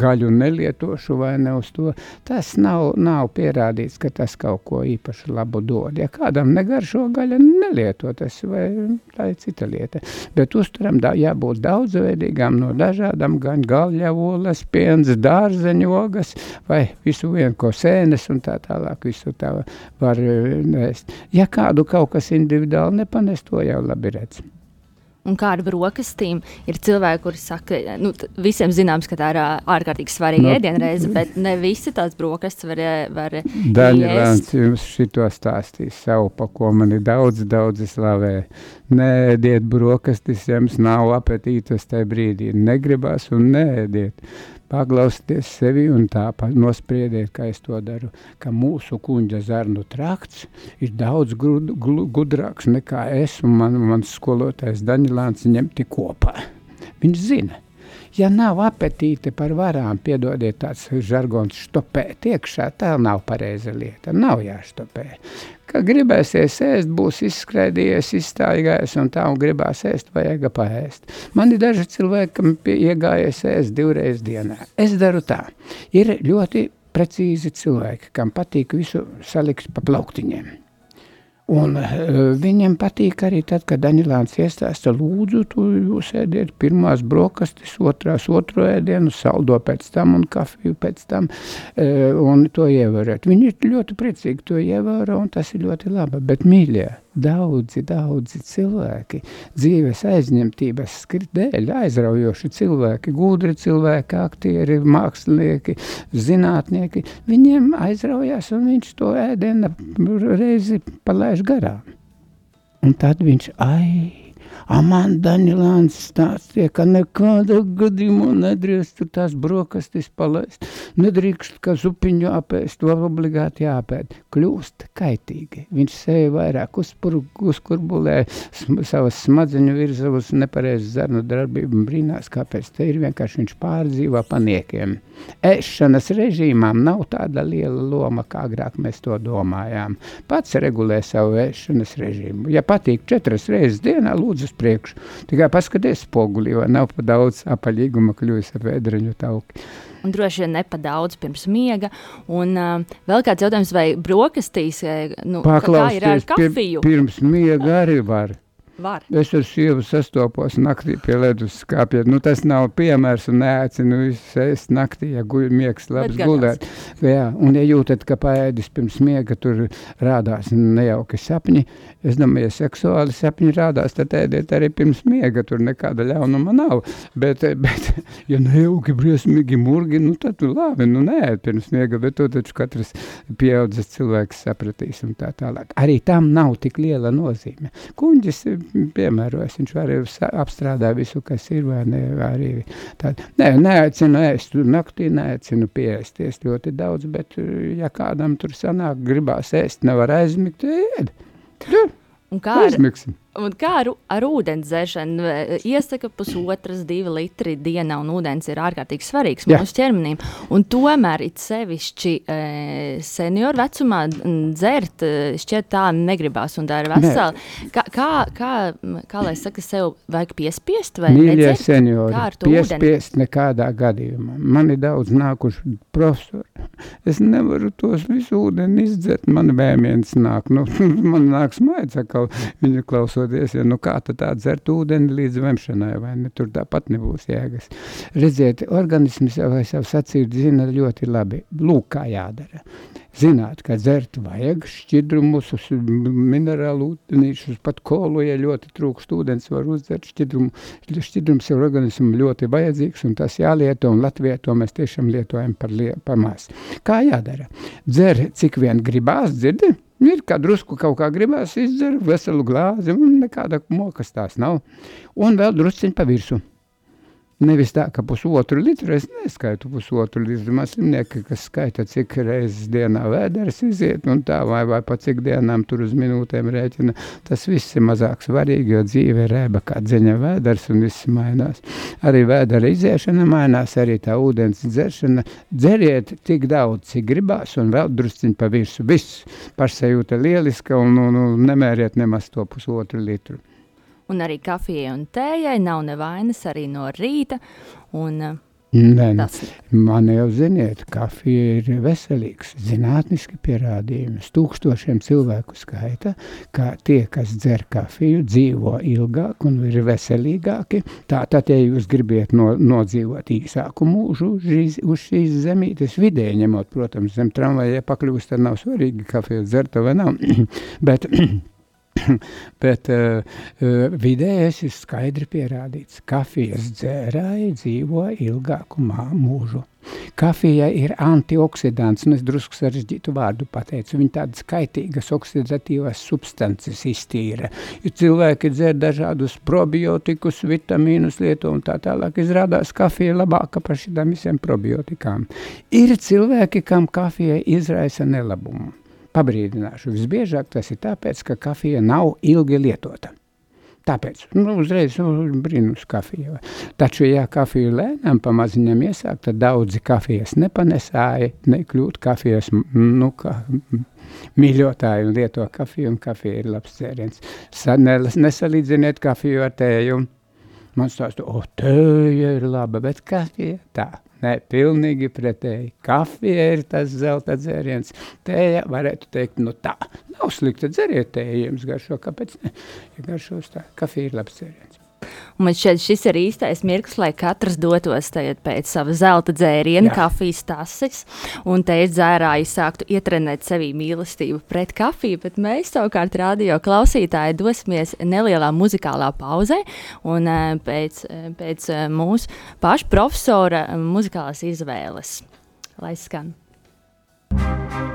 gaļu 0.00 0.32
nelietošu 0.34 1.14
vai 1.20 1.36
ne 1.38 1.52
uz 1.54 1.68
to. 1.76 1.92
Tas 2.26 2.56
nav, 2.58 2.96
nav 2.98 3.30
pierādīts, 3.36 4.00
ka 4.02 4.10
tas 4.16 4.34
kaut 4.40 4.64
ko 4.66 4.80
īpaši 4.82 5.30
labu 5.30 5.62
dod. 5.62 6.00
Ja 6.02 6.08
kādam 6.10 6.50
negaršo 6.56 7.04
gaļa, 7.14 7.38
nelieto 7.38 8.10
tas, 8.18 8.40
vai 8.50 8.66
tā 9.14 9.30
ir 9.30 9.38
cita 9.38 9.70
lieta. 9.70 10.02
Bet 10.34 10.58
uzturam 10.58 10.98
da, 10.98 11.14
jābūt 11.14 11.62
daudzveidīgām 11.62 12.58
no 12.64 12.74
dažādām, 12.74 13.38
gan 13.42 13.62
gaļavolas, 13.62 14.66
piens, 14.74 15.14
dārzeņogas 15.22 16.34
vai 16.66 16.82
visu 17.06 17.30
vien, 17.30 17.54
ko 17.54 17.70
sēnes 17.70 18.26
un 18.34 18.42
tā 18.42 18.58
tālāk 18.66 19.06
visu 19.06 19.30
tā 19.38 19.54
var 20.02 20.18
nēst. 20.18 21.14
Ja 21.30 21.46
kādu 21.46 21.86
kaut 21.86 22.16
kas 22.16 22.34
individuāli 22.34 23.04
nepanest, 23.04 23.46
to 23.46 23.62
jau 23.62 23.84
labi 23.86 24.18
redz. 24.18 24.42
Un 25.28 25.34
kā 25.36 25.50
ar 25.52 25.60
brokastīm, 25.60 26.38
ir 26.70 26.78
cilvēki, 26.80 27.20
kuri 27.26 27.36
saka, 27.36 27.78
nu, 28.00 28.14
t- 28.16 28.24
visiem 28.40 28.72
zināms, 28.72 29.04
ka 29.10 29.18
tā 29.20 29.26
ir 29.34 29.38
ārkārtīgi 29.68 30.14
svarīga 30.14 30.46
Nu, 30.46 30.48
no, 30.48 30.54
ēdienreize, 30.56 31.10
bet 31.12 31.34
ne 31.36 31.52
visi 31.60 31.92
tās 31.92 32.14
brokastis 32.16 32.64
var, 32.70 32.80
var 33.12 33.36
ēst. 34.40 34.54
jums 34.56 34.86
šito 34.94 35.26
stāstīs 35.28 35.98
savu, 36.06 36.30
pa 36.32 36.46
ko 36.48 36.72
mani 36.72 37.02
daudz, 37.04 37.44
daudz 37.44 37.84
slavē. 37.92 38.46
Nēdiet 38.96 39.68
brokastis, 39.70 40.46
jums 40.48 40.78
nav 40.80 41.12
apetītas 41.18 41.84
tajā 41.90 42.08
brīdī. 42.10 42.54
Negribas 42.56 43.28
un 43.36 43.50
nēdiet. 43.52 44.24
Paklausieties 44.70 45.48
sevi 45.58 45.88
un 45.90 46.04
tā 46.10 46.28
nospriediet, 46.54 47.32
kā 47.34 47.48
es 47.50 47.58
to 47.64 47.80
daru, 47.82 48.12
ka 48.38 48.52
mūsu 48.54 49.00
kuģa 49.02 49.40
zarnu 49.48 49.82
trakts 49.90 50.44
ir 50.78 50.92
daudz 50.94 51.34
grud, 51.34 51.72
gudrāks 52.14 52.70
nekā 52.70 53.08
es 53.18 53.40
un 53.42 53.56
man, 53.58 53.80
mans 53.90 54.14
skolotājs 54.14 54.84
Daņelēns 54.86 55.48
ņemti 55.50 55.88
kopā. 55.90 56.36
Viņš 57.02 57.26
zina. 57.26 57.58
Ja 58.18 58.26
nav 58.32 58.58
apetīte 58.64 59.30
par 59.30 59.52
varām, 59.54 59.98
piedodiet, 60.02 60.58
tāds 60.64 60.88
žargons 61.06 61.60
stopēt 61.68 62.26
iekšā, 62.26 62.70
tā 62.80 62.96
nav 62.98 63.22
pareiza 63.26 63.70
lieta. 63.70 64.12
Nav 64.12 64.42
jāstopē. 64.42 65.04
Kad 65.70 65.86
gribēsies 65.86 66.56
ēst, 66.66 66.90
būs 66.98 67.20
izskraidījies, 67.28 68.10
izstājies 68.18 68.96
un 68.98 69.12
tā, 69.14 69.28
un 69.30 69.38
gribēs 69.38 69.84
ēst, 69.86 70.10
vajag 70.16 70.48
paēst. 70.56 71.06
Man 71.38 71.54
ir 71.54 71.62
daži 71.62 71.86
cilvēki, 71.92 72.34
kam 72.40 72.56
iegājies 72.74 73.44
ēst 73.52 73.76
divreiz 73.78 74.24
dienā. 74.26 74.58
Es 74.74 74.96
daru 74.98 75.22
tā. 75.22 75.44
Ir 75.94 76.16
ļoti 76.26 76.66
precīzi 76.90 77.54
cilvēki, 77.54 78.10
kam 78.18 78.34
patīk 78.34 78.74
visu 78.74 79.06
salikt 79.22 79.70
pa 79.76 79.86
plauktiņiem. 79.86 80.50
Un 81.50 81.74
uh, 81.80 81.94
viņiem 82.38 82.76
patīk 82.78 83.24
arī 83.26 83.40
tad, 83.46 83.64
kad 83.66 83.82
Daņilāns 83.82 84.36
iestāsta, 84.38 84.92
lūdzu, 84.94 85.42
tu 85.50 85.66
jūs 85.74 86.12
ēdiet 86.20 86.52
pirmās 86.62 87.02
brokastis, 87.02 87.72
otrās 87.82 88.28
otro 88.30 88.68
ēdienu, 88.70 89.10
saldo 89.14 89.58
pēc 89.66 89.88
tam 89.94 90.14
un 90.20 90.28
kafiju 90.30 90.76
pēc 90.78 91.02
tam, 91.10 91.26
uh, 91.26 92.20
un 92.22 92.46
to 92.54 92.68
ievērēt. 92.70 93.26
Viņi 93.30 93.50
ir 93.50 93.70
ļoti 93.74 93.98
priecīgi 93.98 94.46
to 94.46 94.62
ievēro, 94.62 95.18
un 95.24 95.30
tas 95.34 95.50
ir 95.56 95.66
ļoti 95.66 95.90
labi, 95.90 96.22
bet 96.30 96.46
mīļie, 96.46 96.86
daudzi, 97.14 97.82
daudzi 97.86 98.40
cilvēki 98.46 99.20
dzīves 99.58 100.04
aizņemtības 100.06 100.96
dēļ, 101.36 101.70
aizraujoši 101.82 102.50
cilvēki, 102.54 103.14
gudri 103.16 103.54
cilvēki, 103.58 104.18
aktieri, 104.20 104.78
mākslinieki, 104.84 105.76
zinātnieki, 106.14 107.04
viņiem 107.30 107.72
aizraujās, 107.78 108.52
un 108.56 108.68
viņš 108.70 108.94
to 109.00 109.14
ēdienu 109.18 109.72
reizi 110.38 110.80
palaiž 111.04 111.44
garām. 111.46 111.82
Un 112.80 112.94
tad 112.96 113.20
viņš, 113.20 113.50
ai, 113.60 114.19
A 114.68 114.80
man 114.84 115.18
Daņilāns 115.24 115.96
stāstīja, 116.10 116.70
ka 116.74 116.84
nekādā 116.88 117.60
gadījumā 117.80 118.32
nedrīkst 118.42 119.02
tās 119.14 119.34
brokastis 119.34 120.10
palaist. 120.16 120.66
Nedrīkst, 121.00 121.60
ka 121.64 121.76
zupiņu 121.78 122.28
apēst, 122.32 122.80
to 122.82 122.92
obligāti 122.92 123.64
jāpēd. 123.64 124.16
Kļūst 124.34 124.88
kaitīgi. 124.98 125.66
Viņš 125.74 125.96
sevi 125.96 126.28
vairāk 126.34 126.80
uzkurbulē 126.80 128.16
savas 128.86 129.22
smadzeņu 129.24 129.76
virzavus 129.76 130.32
nepareizi 130.36 130.92
zarnu 130.96 131.22
darbību 131.26 131.80
un 131.80 131.86
brīnās, 131.88 132.30
kāpēc 132.32 132.72
te 132.76 132.90
ir 132.90 133.00
vienkārši 133.04 133.42
viņš 133.42 133.56
pārdzīvo 133.62 134.22
paniekiem. 134.30 134.98
Ēšanas 135.44 136.10
režīmām 136.16 136.80
nav 136.84 137.04
tāda 137.12 137.44
liela 137.44 137.82
loma, 137.92 138.24
kā 138.28 138.46
agrāk 138.48 138.78
mēs 138.80 139.02
to 139.04 139.18
domājām. 139.20 139.96
Pats 140.30 140.56
regulē 140.62 141.00
savu 141.04 141.36
ēšanas 141.42 141.96
režīmu. 142.00 142.48
Ja 142.52 142.62
patīk 142.66 143.04
četras 143.10 143.48
reizes 143.52 143.82
dienā, 143.84 144.14
lūdzu 144.16 144.48
priekšu. 144.60 144.98
Tikai 145.30 145.50
paskaties 145.52 146.04
spogulī, 146.06 146.54
vai 146.58 146.68
nav 146.72 146.90
pa 146.94 147.04
daudz 147.12 147.42
apaļīguma 147.50 148.16
kļūst 148.18 148.60
ar 148.60 148.66
vēdreņu 148.68 149.16
tauki. 149.20 149.64
Un 150.04 150.14
droši 150.14 150.46
vien 150.46 150.54
ne 150.56 150.64
pa 150.64 150.78
daudz 150.80 151.18
pirms 151.20 151.46
miega. 151.50 151.90
Un 152.28 152.54
uh, 152.56 153.00
vēl 153.10 153.24
kāds 153.26 153.44
jautājums, 153.44 153.72
vai 153.76 153.86
brokastīs, 154.00 154.84
nu, 155.28 155.42
kā 155.44 155.88
ir 155.96 156.08
ar 156.08 156.24
kafiju? 156.28 156.84
Pir, 156.84 156.86
pirms 156.86 157.20
miega 157.24 157.82
arī 157.82 158.00
var. 158.04 158.36
Var. 158.80 159.02
Es 159.12 159.32
ar 159.36 159.44
sievu 159.44 159.82
sastopos 159.84 160.56
naktī 160.60 160.94
pie 161.04 161.16
leduskapja. 161.20 162.04
Nu, 162.08 162.20
tas 162.24 162.42
nav 162.48 162.70
piemērs 162.78 163.26
un 163.28 163.40
neaicinu 163.42 163.98
ēst 164.40 164.72
naktī, 164.72 165.10
ja 165.16 165.24
guļ, 165.26 165.50
miegs 165.52 165.90
labs 165.92 166.16
gulēt. 166.16 166.64
Jā, 167.04 167.28
un 167.36 167.58
ja 167.58 167.64
jūtat, 167.66 168.06
ka 168.08 168.16
paēdis 168.20 168.70
pirms 168.72 168.96
miega 169.04 169.36
tur 169.36 169.66
rādās 170.00 170.48
nejauki 170.54 171.20
sapņi, 171.20 171.64
es 172.06 172.16
domāju, 172.20 172.48
ja 172.48 172.54
seksuāli 172.56 173.16
sapņi 173.16 173.52
rādās, 173.58 173.96
tad 173.98 174.14
ēdiet 174.16 174.54
arī 174.56 174.70
pirms 174.72 175.02
miega, 175.08 175.44
tur 175.46 175.60
nekāda 175.64 176.06
ļaunuma 176.08 176.54
nav. 176.56 176.80
Bet, 177.20 177.44
bet 177.60 177.90
ja 178.32 178.40
nejauki 178.40 178.96
briesmīgi 178.96 179.60
murgi, 179.60 180.00
nu 180.00 180.14
tad 180.20 180.38
tu 180.40 180.54
labi, 180.54 180.88
nu 180.88 181.04
neēd 181.04 181.44
pirms 181.44 181.68
miega, 181.74 182.00
bet 182.00 182.16
to 182.20 182.30
taču 182.32 182.56
katrs 182.56 182.94
pieaudzis 183.40 183.92
cilvēks 183.96 184.44
sapratīs 184.46 185.04
un 185.04 185.14
tā 185.20 185.34
tālāk. 185.36 185.76
Arī 185.80 186.00
tam 186.04 186.32
nav 186.36 186.56
tik 186.64 186.80
liela 186.80 187.12
nozīme. 187.14 187.72
Kuņģis 188.00 188.44
piemērojas. 188.96 189.58
Viņš 189.60 189.74
arī 189.82 189.98
apstrādā 190.30 190.92
visu, 190.96 191.22
kas 191.26 191.48
ir, 191.54 191.68
ne, 191.88 192.02
arī 192.26 192.50
tādu. 193.00 193.26
Nē, 193.40 193.52
neaicinu 193.60 194.20
ēst, 194.30 194.56
naktī 194.66 195.10
neaicinu 195.12 195.68
pieēsties 195.74 196.42
ļoti 196.46 196.74
daudz, 196.78 197.08
bet 197.12 197.38
ja 197.78 197.90
kādam 197.92 198.36
tur 198.40 198.54
sanāk, 198.56 199.02
gribās 199.06 199.54
ēst, 199.56 199.84
nevar 199.88 200.12
aizmigt, 200.20 200.64
ēd. 200.64 201.12
Un 202.30 202.38
kā 202.42 202.60
ar, 202.60 202.68
Aizmiksim. 202.68 203.16
Un 203.38 203.52
kā 203.54 203.68
ar, 203.84 203.92
ar 204.10 204.24
ūdens 204.26 204.66
dzeršanu? 204.66 205.26
Iesaka 205.62 206.08
pusotras, 206.10 206.80
divi 206.82 207.12
litri 207.14 207.52
dienā, 207.54 208.00
un 208.02 208.08
ūdens 208.16 208.48
ir 208.50 208.58
ārkārtīgi 208.58 209.06
svarīgs 209.06 209.46
Jā. 209.46 209.60
mūsu 209.60 209.76
ķermenim. 209.76 210.18
Un 210.50 210.64
tomēr 210.66 211.22
it 211.22 211.38
sevišķi 211.38 212.14
e, 212.26 212.38
senioru 213.06 213.60
vecumā 213.60 214.00
dzert 214.10 215.04
šķiet 215.38 215.68
tā 215.70 215.84
negribās, 215.94 216.58
un 216.58 216.66
tā 216.66 216.80
ir 216.82 216.90
vesela. 216.90 217.28
Kā, 217.70 217.84
kā, 217.94 218.08
kā, 218.34 218.50
kā 219.10 219.22
lai 219.22 219.36
saka, 219.38 219.62
sev 219.62 219.92
vajag 220.10 220.34
piespiest 220.40 220.98
vai 220.98 221.12
Mīļie 221.14 221.54
seniori, 221.60 222.16
kā 222.16 222.26
ar 222.32 222.38
to 222.40 222.50
piespiest 222.50 223.14
ūdeni? 223.14 223.22
nekādā 223.28 223.70
gadījumā. 223.78 224.40
Man 224.40 224.74
ir 224.74 224.82
daudz 224.82 225.14
nākuši 225.14 225.76
profesori. 225.94 226.66
Es 227.06 227.22
nevaru 227.22 227.70
tos 227.78 228.08
visu 228.10 228.42
ūdeni 228.48 228.88
izdzert, 228.88 229.30
man 229.30 229.54
vēmiens 229.54 230.16
nāk. 230.18 230.50
Nu, 230.50 230.66
man 231.14 231.30
nāk 231.30 231.54
smaids 231.54 231.98
atkal, 232.00 232.26
viņa 232.64 232.82
klausot 232.90 233.19
klausoties, 233.20 233.54
ja 233.54 233.64
nu 233.64 233.78
kā 233.78 233.98
tad 234.04 234.20
tā 234.20 234.30
dzert 234.34 234.68
ūdeni 234.68 235.12
līdz 235.12 235.40
vemšanai, 235.42 235.98
vai 236.00 236.14
ne, 236.16 236.30
tur 236.34 236.48
tāpat 236.50 236.90
nebūs 236.90 237.28
jēgas. 237.28 237.68
Redziet, 238.14 238.64
organisms 238.68 239.36
jau 239.38 239.50
savu 239.64 239.84
sacītu 239.84 240.36
zina 240.36 240.66
ļoti 240.66 241.06
labi. 241.08 241.44
Lūk, 241.60 241.90
kā 241.96 242.06
jādara. 242.08 242.62
Zināt, 243.10 243.64
ka 243.66 243.74
dzert 243.74 244.20
vajag 244.22 244.64
šķidrumus, 244.70 245.50
minerālu 245.72 246.92
ūdenīšus, 246.94 247.58
pat 247.62 247.80
kolu, 247.82 248.22
ja 248.22 248.36
ļoti 248.38 248.70
trūkst 248.76 249.10
ūdens, 249.12 249.50
var 249.50 249.66
uzdzert 249.66 250.06
šķidrumu. 250.12 250.52
Šķidrums 250.94 251.50
ir 251.50 251.66
organismam 251.66 252.14
ļoti 252.20 252.48
vajadzīgs, 252.54 253.04
un 253.08 253.18
tas 253.18 253.40
jālieto, 253.40 253.90
un 253.90 254.04
Latvijā 254.04 254.38
to 254.38 254.54
mēs 254.54 254.76
tiešām 254.78 255.10
lietojam 255.10 255.58
par, 255.58 255.74
lie, 255.74 255.96
par 256.04 256.22
maz. 256.22 256.48
Kā 256.86 257.02
jādara? 257.02 257.50
Dzer, 257.88 258.28
cik 258.30 258.62
vien 258.62 258.82
gribās, 258.86 259.34
dzirdi? 259.34 259.74
Ir 260.00 260.22
kā 260.24 260.38
drusku 260.40 260.78
kaut 260.80 260.96
kā 260.96 261.10
gribās 261.12 261.58
izdzert 261.60 262.00
veselu 262.06 262.44
glāzi, 262.46 262.94
un 262.94 263.18
nekāda 263.20 263.60
mokas 263.68 264.14
tās 264.16 264.38
nav. 264.40 264.62
Un 265.16 265.36
vēl 265.36 265.52
drusciņ 265.58 265.92
pa 265.96 266.06
virsu. 266.08 266.40
Nevis 267.40 267.70
tā, 267.72 267.86
ka 267.88 268.02
pusotru 268.04 268.60
litru 268.60 268.92
es 268.92 269.06
neskaitu 269.08 269.70
pusotru 269.72 270.20
litru. 270.26 270.52
Man 270.52 270.66
slimnieki, 270.68 271.22
kas 271.24 271.46
skaita, 271.48 271.86
cik 271.88 272.18
reizes 272.20 272.68
dienā 272.68 273.06
vēders 273.08 273.62
iziet, 273.64 274.04
un 274.12 274.20
tā, 274.28 274.42
vai, 274.44 274.66
vai 274.68 274.82
pa 274.84 274.98
cik 275.00 275.22
dienām 275.24 275.64
tur 275.64 275.86
uz 275.86 275.94
minūtēm 275.96 276.50
rēķina, 276.52 276.92
tas 277.24 277.46
viss 277.48 277.78
ir 277.80 277.86
mazāk 277.88 278.26
svarīgi, 278.26 278.76
jo 278.76 278.84
dzīve 278.84 279.24
ir 279.24 279.32
rēba 279.32 279.64
kā 279.64 279.80
dzeņa 279.80 280.18
vēders, 280.20 280.68
un 280.74 280.84
viss 280.84 281.08
mainās. 281.08 281.64
Arī 282.04 282.26
vēdera 282.28 282.74
iziešana 282.76 283.24
mainās, 283.32 283.78
arī 283.80 283.96
tā 284.04 284.20
ūdens 284.20 284.60
dzeršana. 284.66 285.24
Dzeriet 285.48 286.18
tik 286.28 286.44
daudz, 286.50 286.90
cik 286.92 287.08
gribās, 287.08 287.56
un 287.56 287.72
vēl 287.72 287.88
drusciņ 287.96 288.36
pa 288.36 288.52
visu. 288.52 288.84
Viss 288.84 289.24
pašsajūta 289.56 290.20
lieliska, 290.20 290.76
un, 290.76 291.06
un, 291.08 291.22
un 291.24 291.46
nemēriet 291.48 291.96
nemaz 291.96 292.28
to 292.28 292.44
pusotru 292.44 293.00
litru 293.00 293.40
un 294.10 294.26
arī 294.26 294.40
kafijai 294.42 294.92
un 294.92 295.06
tējai 295.14 295.58
nav 295.62 295.84
nevainas 295.88 296.44
arī 296.50 296.66
no 296.70 296.88
rīta. 296.96 297.40
Un, 297.96 298.22
uh, 298.22 298.38
Nē, 298.70 299.08
nu, 299.18 299.24
tas... 299.24 299.40
man 299.74 300.06
jau 300.06 300.28
ziniet, 300.30 300.84
kafija 300.94 301.56
ir 301.58 301.80
veselīgs, 301.82 302.52
zinātniski 302.62 303.34
pierādījums. 303.42 304.28
Tūkstošiem 304.30 305.00
cilvēku 305.02 305.58
skaita, 305.58 306.12
ka 306.54 306.68
tie, 306.86 307.00
kas 307.10 307.32
dzer 307.34 307.64
kafiju, 307.72 308.22
dzīvo 308.22 308.76
ilgāk 308.92 309.42
un 309.50 309.58
ir 309.66 309.82
veselīgāki. 309.88 310.84
Tātad, 311.10 311.50
ja 311.50 311.58
jūs 311.58 311.90
gribiet 311.90 312.30
no, 312.30 312.52
nodzīvot 312.54 313.34
īsāku 313.34 313.90
mūžu 313.90 314.36
šīs, 314.46 314.78
uz 314.86 315.08
šīs 315.08 315.40
zemītes, 315.48 315.98
vidēji 315.98 316.44
ņemot, 316.44 316.70
protams, 316.70 317.18
zem 317.18 317.34
tramvaja 317.34 317.82
pakļūst, 317.82 318.36
tad 318.36 318.46
nav 318.46 318.62
svarīgi 318.62 319.02
kafiju 319.10 319.48
dzerta 319.50 319.82
vai 319.82 319.98
nav. 319.98 320.14
Bet 320.86 321.10
Bet 322.62 322.90
uh, 322.92 323.22
vidējais 324.04 324.62
ir 324.66 324.74
skaidri 324.74 325.26
pierādīts. 325.30 326.02
Kafijas 326.08 326.70
dzērāji 326.78 327.50
dzīvo 327.58 328.06
ilgāku 328.16 328.84
mūžu. 328.84 329.64
Kafija 330.20 330.66
ir 330.76 330.92
antioksidants, 331.00 332.04
un 332.04 332.14
es 332.18 332.24
drusku 332.26 332.56
sarežģītu 332.58 333.14
vārdu 333.16 333.46
pateicu. 333.48 333.96
Viņa 333.96 334.12
tādas 334.18 334.44
kaitīgas 334.52 335.08
oksidatīvas 335.16 336.02
substances 336.04 336.82
iztīra. 336.88 337.48
Ja 337.84 337.94
cilvēki 338.02 338.52
dzer 338.52 338.76
dažādus 338.76 339.38
probiotikus, 339.48 340.42
vitamīnus 340.44 341.22
lieto 341.24 341.54
un 341.54 341.64
tā 341.64 341.78
tālāk, 341.82 342.20
izrādās 342.20 342.74
kafija 342.76 343.16
labāka 343.16 343.64
par 343.64 343.80
šitām 343.80 344.12
visiem 344.12 344.38
probiotikām. 344.42 345.24
Ir 345.72 345.96
cilvēki, 345.96 346.62
kam 346.66 346.90
kafija 346.90 347.40
izraisa 347.46 348.04
nelabumu 348.04 348.74
pabrīdināšu. 349.16 349.94
Visbiežāk 349.96 350.52
tas 350.54 350.70
ir 350.70 350.80
tāpēc, 350.82 351.24
ka 351.26 351.38
kafija 351.48 351.82
nav 351.84 352.16
ilgi 352.22 352.60
lietota. 352.60 353.14
Tāpēc 353.88 354.26
nu, 354.36 354.58
uzreiz 354.60 354.98
nu, 355.00 355.24
brīnums 355.42 355.86
kafija. 355.88 356.36
Taču, 356.78 357.06
ja 357.08 357.24
kafiju 357.32 357.72
lēnām 357.78 358.20
pamaziņam 358.22 358.82
iesāk, 358.90 359.22
tad 359.24 359.40
daudzi 359.40 359.80
kafijas 359.82 360.36
nepanesāja, 360.38 361.30
nekļūt 361.48 361.98
kafijas, 362.02 362.50
nu, 362.52 363.10
kā 363.18 363.38
mīļotāji 364.40 365.08
un 365.08 365.16
lieto 365.16 365.46
kafiju, 365.52 365.94
un 365.94 365.98
kafija 366.02 366.42
ir 366.42 366.50
labs 366.52 366.76
dzēriens. 366.76 367.24
Sa, 367.56 367.78
ne, 367.80 367.96
nesalīdziniet 368.26 369.00
kafiju 369.02 369.46
ar 369.48 369.56
tēju. 369.56 370.02
Man 370.78 370.92
stāsta, 370.92 371.24
o, 371.26 371.42
tēja 371.58 372.36
ir 372.36 372.46
laba, 372.46 372.82
bet 372.84 373.02
kafija 373.08 373.58
tā. 373.74 373.88
Nē, 374.20 374.34
pilnīgi 374.52 375.08
pretēji. 375.16 375.70
Kafija 375.86 376.50
ir 376.56 376.64
tas 376.68 376.92
zelta 376.92 377.38
dzēriens. 377.40 377.94
Tēja 378.28 378.66
varētu 378.68 379.08
teikt, 379.16 379.40
nu 379.40 379.54
tā, 379.56 379.76
nav 380.16 380.34
slikta 380.36 380.68
dzeriet 380.72 381.14
tēju, 381.16 381.46
jums 381.46 381.64
garšo, 381.68 382.00
kāpēc 382.04 382.36
ne? 382.44 382.52
Ja 382.98 383.08
garšos 383.12 383.52
tā, 383.54 383.64
kafija 383.80 384.10
ir 384.10 384.20
labs 384.20 384.36
dzēriens. 384.40 384.79
Man 385.40 385.56
šķiet, 385.56 385.80
šis 385.80 386.02
ir 386.10 386.18
īstais 386.20 386.60
mirklis, 386.68 386.98
lai 387.00 387.10
katrs 387.16 387.56
dotos 387.60 388.10
pēc 388.12 388.68
sava 388.68 388.92
zelta 388.96 389.32
dzēriena, 389.32 389.88
Jā. 389.88 389.94
kafijas 390.02 390.42
tases, 390.44 390.98
un 391.48 391.64
te 391.64 391.78
dzērāji 391.88 392.48
sāktu 392.50 392.88
ietrenēt 392.92 393.46
sevī 393.46 393.70
mīlestību 393.76 394.42
pret 394.50 394.74
kafiju, 394.76 395.22
bet 395.22 395.40
mēs 395.40 395.72
savukārt 395.72 396.18
radio 396.20 396.58
klausītāji 396.60 397.38
dosimies 397.40 397.94
nelielā 398.04 398.50
muzikālā 398.52 399.08
pauzē, 399.16 399.62
un 400.04 400.28
eh, 400.28 400.60
pēc, 400.66 401.04
eh, 401.08 401.30
pēc 401.40 401.70
eh, 401.72 401.86
mūsu 401.88 402.28
paša 402.60 402.90
profesora 402.92 403.64
muzikālās 403.80 404.44
izvēles. 404.44 405.22
Lai 405.80 405.96
skan! 405.96 406.34
thank 407.30 407.72
you 407.72 407.89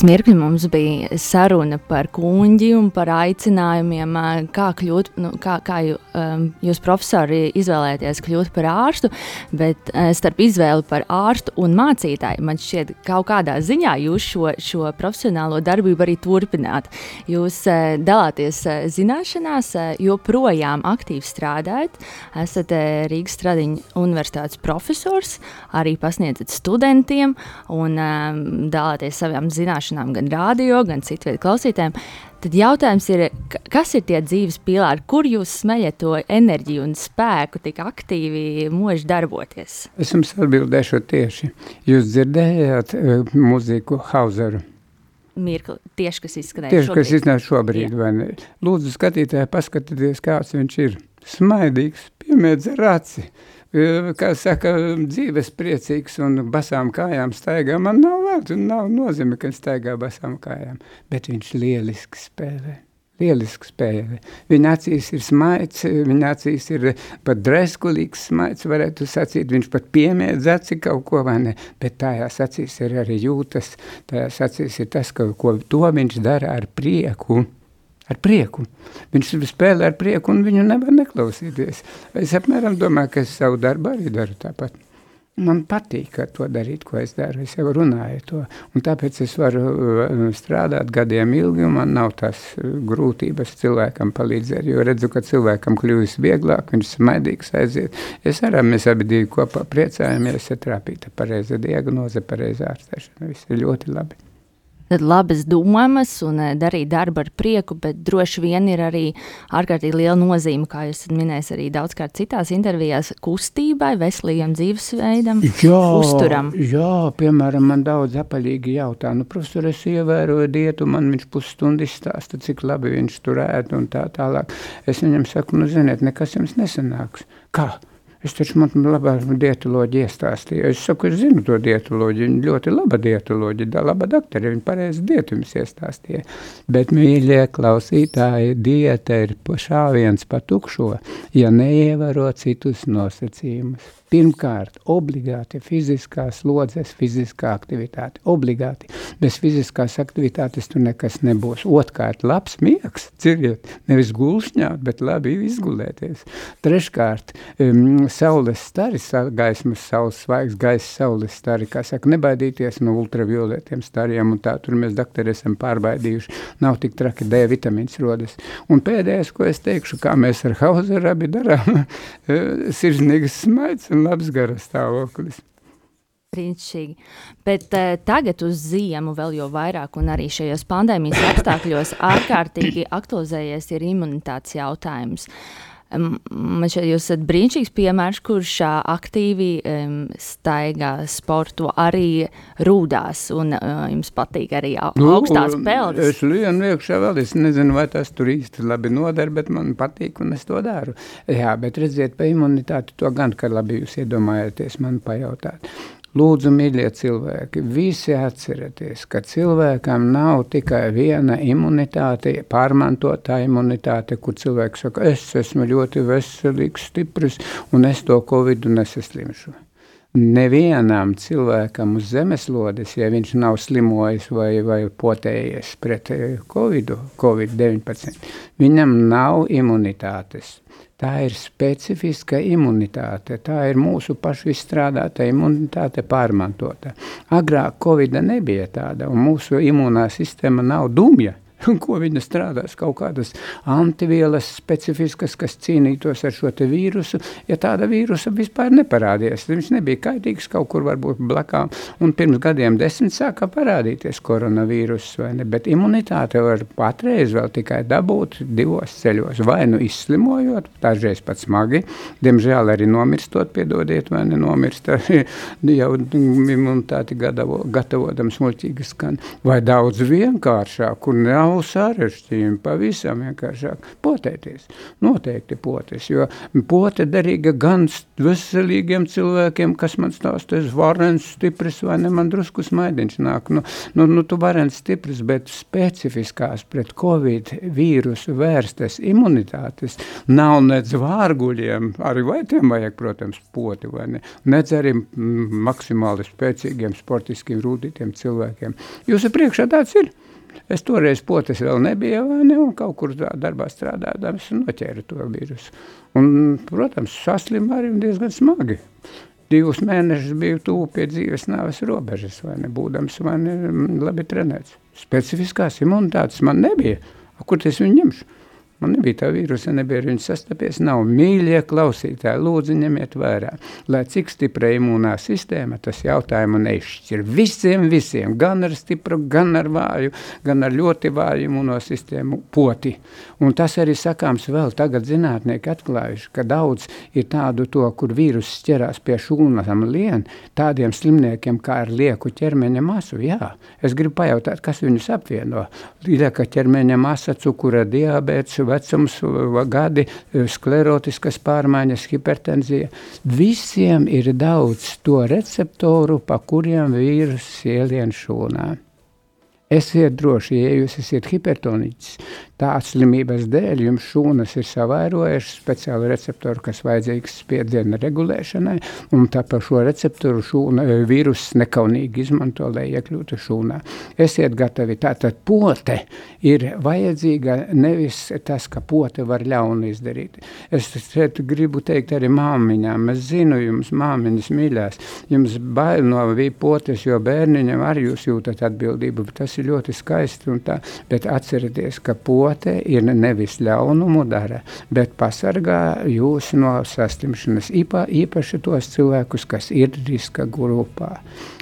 Pirms 0.00 0.14
mirkļa 0.16 0.32
mums 0.38 0.62
bija 0.72 1.16
saruna 1.20 1.76
par 1.76 2.06
kuģi 2.08 2.70
un 2.72 2.86
par 2.88 3.10
aicinājumiem, 3.12 4.14
kā, 4.48 4.70
kļūt, 4.78 5.10
nu, 5.20 5.34
kā, 5.36 5.58
kā 5.60 5.82
jū, 5.84 5.98
jūs, 6.64 6.78
profesori, 6.80 7.40
izvēlēties 7.60 8.22
kļūt 8.24 8.48
par 8.54 8.64
ārstu. 8.70 9.10
Bet 9.52 9.90
starp 10.16 10.40
izvēli 10.40 10.86
par 10.88 11.04
ārstu 11.04 11.52
un 11.60 11.76
mācītāju, 11.76 12.40
man 12.48 12.56
šķiet, 12.56 12.94
kaut 13.04 13.26
kādā 13.28 13.58
ziņā 13.60 13.98
jūs 14.06 14.28
šo, 14.30 14.54
šo 14.56 14.88
profesionālo 14.96 15.58
darbību 15.66 16.06
arī 16.06 16.16
turpināt. 16.16 16.88
Jūs 17.28 17.60
dalāties 18.00 18.62
zināšanās, 18.96 19.74
joprojām 20.00 20.86
aktīvi 20.94 21.28
strādājat. 21.28 22.00
Esat 22.40 22.72
Rīgas 23.12 23.36
Stradiņa 23.36 24.00
universitātes 24.00 24.64
profesors, 24.64 25.36
arī 25.76 25.98
pasniedzat 26.00 26.56
studentiem 26.56 27.36
un 27.68 28.00
dalāties 28.72 29.20
savām 29.26 29.52
zināšanām 29.52 29.88
zināšanām, 29.90 30.14
gan 30.14 30.30
radio, 30.30 30.84
gan 30.84 31.02
citu 31.02 31.30
veidu 31.30 31.40
klausītājiem. 31.42 31.94
Tad 32.40 32.54
jautājums 32.56 33.08
ir, 33.10 33.26
kas 33.70 33.94
ir 33.94 34.04
tie 34.08 34.20
dzīves 34.22 34.60
pīlāri, 34.64 35.02
kur 35.06 35.26
jūs 35.28 35.60
smeļat 35.60 35.98
to 36.00 36.14
enerģiju 36.24 36.86
un 36.86 36.94
spēku 36.96 37.60
tik 37.60 37.82
aktīvi 37.84 38.70
mūžīgi 38.72 39.08
darboties? 39.10 39.90
Es 40.00 40.14
jums 40.14 40.32
atbildēšu 40.38 41.02
tieši. 41.10 41.50
Jūs 41.90 42.08
dzirdējāt 42.14 42.96
uh, 42.96 43.28
mūziku 43.36 44.00
Hauseru? 44.12 44.62
Mirkli, 45.40 45.78
tieši 45.96 46.24
kas 46.24 46.40
izskanēja 46.40 46.72
tieši, 46.72 46.88
šobrīd. 46.88 47.04
kas 47.04 47.14
izskanēja 47.16 47.44
šobrīd, 47.44 47.86
Jā. 47.92 48.00
vai 48.00 48.10
ne? 48.16 48.32
Lūdzu, 48.66 48.90
skatītāji, 48.96 49.48
paskatieties, 49.52 50.24
kāds 50.24 50.56
viņš 50.56 50.80
ir. 50.84 50.98
Smaidīgs, 51.30 52.08
piemēdz 52.24 52.72
ar 52.72 52.86
aci. 52.96 53.26
Uh, 53.28 53.59
kā 53.70 54.32
saka, 54.34 54.74
dzīves 55.06 55.52
priecīgs 55.54 56.18
un 56.24 56.44
basām 56.50 56.90
kājām 56.94 57.34
staigā. 57.36 57.78
Man 57.78 58.00
nav 58.02 58.24
vārdu, 58.26 58.58
nav 58.58 58.90
nozīme, 58.90 59.38
ka 59.38 59.48
viņš 59.48 59.58
staigā 59.62 59.96
basām 60.00 60.38
kājām, 60.42 60.80
bet 61.10 61.30
viņš 61.30 61.52
lieliski 61.54 62.18
spēlē. 62.18 62.80
Lieliski 63.20 63.68
spēle. 63.68 64.16
Viņa 64.48 64.70
acīs 64.78 65.10
ir 65.12 65.20
smaids, 65.20 65.84
viņa 65.84 66.30
acīs 66.34 66.70
ir 66.72 66.86
pat 67.26 67.42
dreskulīgs 67.44 68.30
smaids, 68.30 68.64
varētu 68.64 69.04
sacīt, 69.04 69.52
viņš 69.52 69.68
pat 69.74 69.90
piemiedz 69.92 70.48
aci 70.48 70.80
kaut 70.80 71.04
ko, 71.10 71.20
vai 71.28 71.36
ne, 71.44 71.54
bet 71.78 71.98
tajās 72.00 72.40
acīs 72.40 72.78
ir 72.80 72.96
arī 73.04 73.20
jūtas, 73.20 73.74
tajās 74.08 74.40
acīs 74.48 74.80
ir 74.80 74.88
tas, 74.96 75.12
ka, 75.12 75.28
ko 75.36 75.58
to 75.60 75.84
viņš 75.84 76.20
dara 76.24 76.56
ar 76.56 76.64
prieku 76.72 77.44
ar 78.10 78.20
prieku. 78.22 78.66
Viņš 79.14 79.34
spēlē 79.52 79.90
ar 79.90 79.98
prieku, 80.00 80.34
un 80.34 80.44
viņu 80.46 80.66
nevar 80.66 80.94
neklausīties. 80.94 81.82
Es 82.18 82.36
apmēram 82.36 82.78
domāju, 82.80 83.16
ka 83.16 83.24
es 83.24 83.34
savu 83.40 83.60
darbu 83.60 83.94
arī 83.94 84.12
daru 84.14 84.38
tāpat. 84.38 84.78
Man 85.40 85.62
patīk 85.64 86.18
to 86.34 86.44
darīt, 86.52 86.82
ko 86.84 86.98
es 87.00 87.14
daru. 87.16 87.46
Es 87.46 87.54
jau 87.56 87.70
runāju 87.72 88.20
to. 88.28 88.40
Un 88.76 88.84
tāpēc 88.84 89.22
es 89.24 89.36
varu 89.40 89.62
uh, 89.70 90.24
strādāt 90.36 90.90
gadiem 90.92 91.32
ilgi, 91.38 91.64
un 91.64 91.78
man 91.78 91.94
nav 91.96 92.12
tās 92.20 92.42
uh, 92.58 92.74
grūtības 92.90 93.54
cilvēkam 93.62 94.12
palīdzēt. 94.16 94.68
Jo 94.68 94.84
redzu, 94.84 95.08
ka 95.08 95.24
cilvēkam 95.24 95.78
kļūst 95.80 96.20
vieglāk, 96.20 96.74
viņš 96.74 96.94
smaidīgs 96.98 97.54
aiziet. 97.56 98.00
Es 98.26 98.42
arī 98.44 98.66
mēs 98.66 98.90
abi 98.90 99.06
divi 99.08 99.30
kopā 99.32 99.64
priecājamies, 99.70 100.50
ja 100.50 100.60
trāpīta 100.60 101.14
pareiza 101.16 101.62
diagnoze, 101.62 102.20
pareiza 102.20 102.74
ārstēšana. 102.74 103.30
Viss 103.30 103.48
ir 103.48 103.64
ļoti 103.64 103.96
labi 103.96 104.26
tad 104.90 105.00
labas 105.06 105.44
domas 105.46 106.16
un 106.26 106.40
eh, 106.42 106.54
darīt 106.58 106.88
darbu 106.90 107.22
ar 107.22 107.28
prieku, 107.38 107.76
bet 107.78 108.00
droši 108.06 108.42
vien 108.42 108.66
ir 108.72 108.80
arī 108.82 109.04
ārkārtīgi 109.54 110.00
liela 110.00 110.16
nozīme, 110.18 110.66
kā 110.70 110.88
jūs 110.88 111.04
minējāt 111.14 111.52
arī 111.54 111.68
daudzkārt 111.74 112.16
citās 112.18 112.50
intervijās, 112.54 113.12
kustībai, 113.22 113.92
veselīgam 114.00 114.56
dzīvesveidam, 114.58 115.44
jā, 115.62 115.82
uzturam. 116.00 116.50
Jā, 116.58 116.94
piemēram, 117.20 117.68
man 117.70 117.84
daudz 117.86 118.18
apaļīgi 118.24 118.74
jautā, 118.80 119.14
nu, 119.14 119.28
profesor, 119.30 119.68
es 119.70 119.84
ievēroju 119.86 120.50
dietu, 120.50 120.90
man 120.90 121.12
viņš 121.14 121.28
pusstundu 121.30 121.86
izstāsta, 121.86 122.40
cik 122.42 122.64
labi 122.66 122.96
viņš 122.96 123.20
tur 123.22 123.44
ēd 123.44 123.70
un 123.78 123.86
tā 123.92 124.08
tālāk. 124.16 124.50
Es 124.90 125.04
viņam 125.06 125.28
saku, 125.30 125.60
nu, 125.62 125.70
ziniet, 125.70 126.02
nekas 126.02 126.34
jums 126.34 126.58
nesanāks. 126.58 127.28
Kā? 127.54 127.76
Es 128.20 128.34
taču 128.36 128.58
man 128.60 128.72
labāk 128.84 129.22
dietoloģiju 129.40 130.04
iestāstīju. 130.04 130.64
Es 130.68 130.82
saku, 130.84 131.08
es 131.08 131.20
zinu 131.22 131.40
to 131.46 131.56
dietoloģiju, 131.62 132.26
viņa 132.26 132.48
ļoti 132.48 132.74
laba 132.74 132.98
dietoloģija, 133.00 133.70
da, 133.72 133.84
laba 133.90 134.08
doktori, 134.12 134.50
viņa 134.52 134.66
pareizi 134.66 135.04
dietu 135.08 135.38
jums 135.38 135.54
iestāstīja. 135.56 136.26
Bet, 136.68 136.92
mīļie 136.96 137.46
klausītāji, 137.56 138.58
dieta 138.60 139.22
ir 139.24 139.32
šāviens 139.64 140.28
pa 140.28 140.42
tukšo, 140.44 140.92
ja 141.36 141.54
neievēro 141.54 142.28
citus 142.36 142.84
nosacījumus. 142.92 143.99
Pirmkārt, 144.10 144.80
obligāti 144.90 145.60
fiziskās 145.62 146.40
lodzes, 146.42 146.90
fiziskā 146.98 147.52
aktivitāte. 147.54 148.18
Obligāti. 148.26 148.88
Bez 149.22 149.36
fiziskās 149.38 150.00
aktivitātes 150.02 150.66
tur 150.66 150.82
nekas 150.82 151.20
nebūs. 151.22 151.62
Otkārt, 151.62 152.24
labs 152.26 152.56
miegs, 152.58 153.06
dzirdiet, 153.22 153.70
nevis 153.86 154.10
gulšņāt, 154.16 154.82
bet 154.82 155.02
labi 155.04 155.36
izgulēties. 155.46 156.24
Treškārt, 156.66 157.36
um, 157.62 158.08
saules 158.10 158.64
stari, 158.72 158.98
gaismas 159.38 159.84
saules 159.92 160.18
svaigs, 160.24 160.58
gaisa 160.58 160.88
saules 160.88 161.38
stari, 161.38 161.70
kā 161.70 161.84
saka, 161.86 162.10
nebaidīties 162.10 162.80
no 162.82 162.96
ultravioletiem 162.98 163.86
stariem, 163.86 164.34
un 164.34 164.42
tā 164.42 164.56
tur 164.58 164.74
mēs 164.80 164.98
doktori 164.98 165.30
esam 165.36 165.54
pārbaidījuši. 165.60 166.34
Nav 166.66 166.80
tik 166.82 166.98
traki 166.98 167.28
D 167.30 167.44
vitamīns 167.54 167.94
rodas. 168.02 168.34
Un 168.66 168.82
pēdējais, 168.82 169.30
ko 169.38 169.46
es 169.46 169.62
teikšu, 169.62 170.02
kā 170.02 170.18
mēs 170.18 170.42
ar 170.50 170.58
Hauseru 170.64 171.12
abi 171.14 171.30
darām, 171.30 171.84
sirsnīgas 172.82 173.38
smaids 173.46 173.86
un 173.94 173.99
un 174.00 174.08
labs 174.08 174.32
garas 174.34 174.66
stāvoklis. 174.70 175.40
Brīnišķīgi. 176.30 176.94
Bet 177.46 177.72
uh, 177.74 177.96
tagad 178.06 178.42
uz 178.46 178.60
ziemu 178.70 179.16
vēl 179.18 179.40
jau 179.40 179.48
vairāk, 179.50 179.98
un 179.98 180.12
arī 180.14 180.28
šajos 180.30 180.62
pandēmijas 180.70 181.24
apstākļos 181.32 181.96
ārkārtīgi 182.06 182.86
aktualizējies 182.94 183.72
ir 183.74 183.88
imunitātes 183.90 184.54
jautājums. 184.60 185.26
Uh, 185.26 185.69
Man 185.90 186.70
šeit 186.70 186.86
jūs 186.86 187.08
esat 187.08 187.24
brīnišķīgs 187.26 187.72
piemērs, 187.74 188.20
kurš 188.26 188.52
aktīvi 188.68 189.48
um, 189.66 189.94
staigā, 190.20 190.92
sporto, 191.10 191.72
arī 191.80 192.28
rūdās, 192.66 193.26
un 193.34 193.56
uh, 193.56 193.84
jums 193.90 194.12
patīk 194.14 194.54
arī 194.60 194.76
nu, 195.00 195.10
augstās 195.16 195.56
peldes. 195.66 196.14
Es 196.14 196.22
lienu 196.22 196.70
iekšā 196.72 197.00
vēl, 197.02 197.22
es 197.24 197.34
nezinu, 197.38 197.74
vai 197.78 197.88
tas 197.90 198.14
tur 198.14 198.30
īsti 198.30 198.66
labi 198.70 198.92
noder, 198.94 199.32
bet 199.34 199.50
man 199.50 199.74
patīk, 199.78 200.22
un 200.22 200.36
es 200.36 200.46
to 200.46 200.62
daru. 200.62 200.94
Jā, 201.26 201.56
bet 201.60 201.80
redziet, 201.82 202.14
pa 202.18 202.28
imunitāti 202.30 202.94
to 203.00 203.10
gan, 203.14 203.34
ka 203.34 203.50
labi 203.50 203.82
jūs 203.82 203.98
iedomājaties 204.04 204.78
man 204.84 205.02
pajautāt. 205.02 205.66
Lūdzu, 206.18 206.50
mīļie 206.50 206.88
cilvēki, 206.98 207.60
visi 207.70 208.16
atcerieties, 208.18 209.04
ka 209.06 209.20
cilvēkam 209.22 210.08
nav 210.10 210.48
tikai 210.50 210.88
viena 210.96 211.36
imunitāte, 211.38 212.32
pārmantotā 212.50 213.38
imunitāte, 213.44 214.18
kur 214.18 214.34
cilvēks 214.34 214.88
saka, 214.88 215.06
es 215.06 215.28
esmu 215.38 215.68
ļoti 215.70 216.02
veselīgs, 216.10 216.90
stiprs, 216.90 217.38
un 217.70 217.86
es 217.86 218.02
to 218.02 218.18
covidu 218.26 218.74
nesaslimšu. 218.74 219.54
Nevienam 220.10 221.12
cilvēkam 221.14 221.92
uz 222.00 222.08
zemeslodes, 222.10 222.96
ja 222.98 223.06
viņš 223.14 223.34
nav 223.38 223.60
slimojis 223.62 224.24
vai, 224.34 224.56
vai 224.66 224.80
potējies 224.90 225.76
pret 225.78 226.10
COVID-19, 226.50 227.14
COVID 227.22 227.54
viņam 228.58 228.96
nav 229.12 229.44
imunitātes. 229.54 230.56
Tā 230.98 231.12
ir 231.24 231.36
specifiska 231.38 232.40
imunitāte, 232.42 233.38
tā 233.38 233.62
ir 233.70 233.78
mūsu 233.78 234.18
pašu 234.18 234.50
izstrādāta 234.50 235.24
imunitāte 235.30 236.02
pārmantota. 236.02 236.90
Agrāk 237.30 237.78
Covid 237.78 238.18
nebija 238.18 238.66
tāda, 238.66 239.06
un 239.08 239.22
mūsu 239.28 239.62
imunā 239.62 240.08
sistēma 240.10 240.66
nav 240.66 240.90
dumja. 240.90 241.36
Ko 241.84 241.98
viņa 242.00 242.22
strādās? 242.24 242.76
Kaut 242.78 242.96
kādas 243.00 243.32
antivielas 243.68 244.48
specifiskas, 244.60 245.36
kas 245.38 245.56
cīnītos 245.60 246.24
ar 246.26 246.34
šo 246.34 246.52
vīrusu. 246.70 247.20
Ja 247.48 247.58
tāda 247.60 247.88
vīrusa 247.90 248.32
vispār 248.34 248.72
neparādījās, 248.74 249.46
viņš 249.48 249.70
nebija 249.76 250.00
kaitīgs 250.08 250.48
kaut 250.50 250.70
kur 250.72 250.86
varbūt 250.88 251.20
blakām. 251.30 251.70
Un 252.00 252.14
pirms 252.16 252.40
gadiem 252.42 252.78
desmit 252.80 253.14
sāka 253.14 253.48
parādīties 253.50 254.22
koronavīrus, 254.24 255.12
vai 255.20 255.32
ne? 255.38 255.46
Bet 255.48 255.68
imunitāte 255.70 256.42
var 256.44 256.64
patreiz 256.76 257.34
vēl 257.36 257.50
tikai 257.54 257.82
dabūt 257.88 258.40
divos 258.56 258.96
ceļos. 259.02 259.42
Vai 259.46 259.62
nu 259.70 259.80
izslimojot, 259.82 260.70
dažreiz 260.82 261.22
pat 261.24 261.40
smagi, 261.42 261.82
diemžēl 262.24 262.72
arī 262.74 262.88
nomirstot, 262.90 263.52
piedodiet, 263.56 264.10
vai 264.12 264.24
nenomirst 264.28 264.90
arī 264.96 265.22
jau 265.80 265.92
imunitāti 265.96 267.18
gatavo, 267.20 267.62
gatavotams 267.72 268.40
muļķīgi 268.42 268.86
skan. 268.86 269.20
Vai 269.46 269.60
daudz 269.64 270.02
vienkāršāk, 270.08 271.00
kur 271.04 271.16
nav 271.18 271.49
nav 271.50 271.62
sarežģījumi, 271.66 272.58
pavisam 272.62 273.24
vienkāršāk 273.24 273.86
potēties. 274.04 274.68
Noteikti 275.04 275.56
potes, 275.60 276.08
jo 276.10 276.26
pote 276.68 277.06
derīga 277.08 277.52
gan 277.58 277.86
veselīgiem 278.20 279.06
cilvēkiem, 279.10 279.74
kas 279.80 279.96
man 280.00 280.14
stāsta, 280.14 280.60
es 280.60 280.70
varens 280.76 281.26
stipris 281.34 281.80
vai 281.86 281.98
ne, 282.02 282.10
man 282.12 282.30
drusku 282.32 282.64
smaidiņš 282.66 283.18
nāk. 283.24 283.50
Nu, 283.54 283.64
nu, 283.98 284.06
nu 284.10 284.24
tu 284.28 284.38
varens 284.40 284.80
stipris, 284.82 285.22
bet 285.26 285.50
specifiskās 285.52 286.64
pret 286.70 286.94
Covid 287.00 287.54
vīrusu 287.76 288.36
vērstas 288.38 289.00
imunitātes 289.02 289.98
nav 290.30 290.60
nedz 290.66 290.94
vārguļiem, 291.00 291.94
arī 292.06 292.24
vai 292.26 292.40
tiem 292.48 292.72
vajag, 292.72 292.96
protams, 292.98 293.40
poti 293.54 293.90
vai 293.90 294.08
ne, 294.16 294.24
nedz 294.50 294.74
arī 294.76 294.94
maksimāli 295.70 296.26
spēcīgiem 296.28 296.96
sportiskiem 296.98 297.62
rūtītiem 297.64 298.14
cilvēkiem. 298.16 298.76
Jūsu 299.10 299.32
priekšā 299.34 299.70
tāds 299.70 299.96
ir. 299.98 300.12
Es 300.70 300.84
toreiz 300.86 301.22
potes 301.26 301.62
vēl 301.64 301.80
nebija, 301.82 302.22
vai 302.26 302.42
ne, 302.44 302.58
un 302.60 302.74
kaut 302.78 302.96
kur 303.00 303.14
darbā 303.16 303.68
strādādams 303.70 304.50
noķēru 304.54 305.06
to 305.08 305.26
vīrusu. 305.32 305.74
Un, 306.18 306.30
protams, 306.68 307.14
saslimu 307.24 307.74
arī 307.76 307.92
diezgan 308.02 308.34
smagi. 308.34 308.78
Divus 309.50 309.80
mēnešus 309.82 310.36
biju 310.38 310.60
tuvu 310.66 310.84
pie 310.94 311.08
dzīves 311.10 311.48
nāves 311.50 311.80
robežas, 311.86 312.38
vai 312.46 312.54
ne, 312.62 312.70
būdams 312.70 313.18
vai 313.26 313.34
ne, 313.42 313.56
labi 313.98 314.26
trenēts. 314.30 314.76
Specifiskās 315.00 315.80
imunitātes 315.82 316.42
man 316.46 316.62
nebija. 316.62 317.00
Kur 317.48 317.62
es 317.66 317.80
viņu 317.82 317.96
ņemšu? 317.96 318.28
Man 318.80 318.94
nebija 318.96 319.18
tā 319.22 319.28
vīrusa, 319.34 319.74
nebija 319.76 320.00
ar 320.00 320.06
viņu 320.08 320.22
sastapies. 320.24 320.78
Nav 320.80 321.02
mīļie 321.04 321.60
klausītāji, 321.68 322.40
lūdzu, 322.40 322.76
ņemiet 322.80 323.16
vērā, 323.20 323.50
lai 323.92 324.02
cik 324.08 324.32
stipra 324.32 324.70
imūnā 324.72 325.12
sistēma, 325.20 325.76
tas 325.84 326.00
jautājumu 326.06 326.62
neizšķir. 326.64 327.24
Visiem, 327.28 327.88
visiem, 327.92 328.38
gan 328.40 328.64
ar 328.64 328.72
stipru, 328.78 329.18
gan 329.28 329.52
ar 329.60 329.68
vāju, 329.68 330.14
gan 330.46 330.64
ar 330.64 330.72
ļoti 330.72 331.12
vāju 331.12 331.50
imūno 331.50 331.76
sistēmu 331.84 332.40
poti. 332.54 332.94
Un 333.44 333.52
tas 333.56 333.76
arī 333.80 333.92
sakāms 333.96 334.48
vēl 334.48 334.72
tagad 334.76 335.04
zinātnieki 335.08 335.74
atklājuši, 335.74 336.30
ka 336.32 336.46
daudz 336.48 336.88
ir 337.12 337.28
tādu 337.32 337.68
to, 337.68 337.84
kur 337.96 338.16
vīrus 338.16 338.54
ķerās 338.64 339.02
pie 339.04 339.20
šūnām 339.20 339.84
lien, 339.92 340.24
tādiem 340.56 340.96
slimniekiem 340.96 341.60
kā 341.60 341.82
ar 341.84 341.92
lieku 341.92 342.32
ķermeņa 342.32 342.84
masu. 342.84 343.20
Jā, 343.20 343.54
es 343.84 343.92
gribu 343.98 344.16
pajautāt, 344.22 344.64
kas 344.64 344.80
viņus 344.84 345.12
apvieno. 345.18 345.66
Lieka 346.08 346.48
ķermeņa 346.48 346.96
masa, 347.00 347.36
cukura 347.36 347.84
diabēts, 347.84 348.60
vecums, 348.70 349.18
gadi, 349.70 350.06
sklerotiskas 350.32 351.40
pārmaiņas, 351.44 352.06
hipertenzija. 352.12 352.90
Visiem 353.24 354.06
ir 354.08 354.32
daudz 354.38 354.96
to 355.04 355.24
receptoru, 355.30 356.20
pa 356.24 356.38
kuriem 356.38 356.94
vīrus 356.96 357.50
ielien 357.68 358.14
šūnā. 358.14 358.70
Esiet 359.70 360.16
droši, 360.18 360.56
ja 360.58 360.70
jūs 360.80 360.96
esat 360.98 361.28
hipertoniķis, 361.30 362.16
Tās 362.60 362.90
slimības 362.92 363.46
dēļ 363.48 363.80
jums 363.86 364.04
šūnas 364.10 364.52
ir 364.60 364.66
savairojušas 364.68 365.54
speciālu 365.62 366.10
receptoru, 366.10 366.60
kas 366.66 366.82
vajadzīgs 366.84 367.38
spiedziena 367.40 367.96
regulēšanai, 368.02 368.74
un 369.16 369.28
tāpēc 369.32 369.64
šo 369.64 369.80
receptoru 369.86 370.42
šūna, 370.44 370.84
e, 370.84 370.98
vīruss 371.08 371.54
nekaunīgi 371.56 372.20
izmanto, 372.26 372.68
lai 372.68 372.90
iekļūtu 372.90 373.38
šūnā. 373.40 373.78
Esiet 374.20 374.56
gatavi. 374.58 374.98
Tātad 375.00 375.38
pote 375.48 376.02
ir 376.44 376.66
vajadzīga 376.84 377.56
nevis 377.72 378.26
tas, 378.44 378.68
ka 378.68 378.82
pote 378.84 379.24
var 379.24 379.46
ļaunu 379.48 379.88
izdarīt. 379.88 380.36
Es 380.68 380.90
šeit 381.06 381.40
gribu 381.48 381.80
teikt 381.80 382.12
arī 382.18 382.28
māmiņām. 382.28 383.08
Es 383.14 383.24
zinu 383.30 383.56
jums, 383.62 383.88
māmiņas 383.96 384.52
mīļās, 384.52 385.00
jums 385.32 385.56
bail 385.56 386.04
no 386.04 386.26
potes, 386.60 387.06
jo 387.06 387.16
bērniņam 387.24 387.80
arī 387.88 388.04
jūs 388.10 388.28
jūtat 388.28 388.66
atbildību, 388.68 389.30
tas 389.32 389.56
ir 389.56 389.70
ļoti 389.72 389.96
skaisti 389.96 390.52
un 390.52 390.60
tā, 390.60 390.76
bet 391.08 391.24
atcerieties, 391.26 392.02
ka 392.04 392.14
pote 392.14 392.49
dote 392.50 392.80
ir 392.86 393.02
nevis 393.02 393.58
ļaunumu 393.62 394.24
dara, 394.28 394.60
bet 394.90 395.14
pasargā 395.18 396.06
jūs 396.10 396.52
no 396.58 396.80
saslimšanas, 396.84 397.70
īpa, 397.70 398.06
īpaši 398.08 398.60
tos 398.64 398.90
cilvēkus, 398.94 399.46
kas 399.46 399.70
ir 399.70 399.94
riska 400.06 400.46
grupā. 400.46 401.20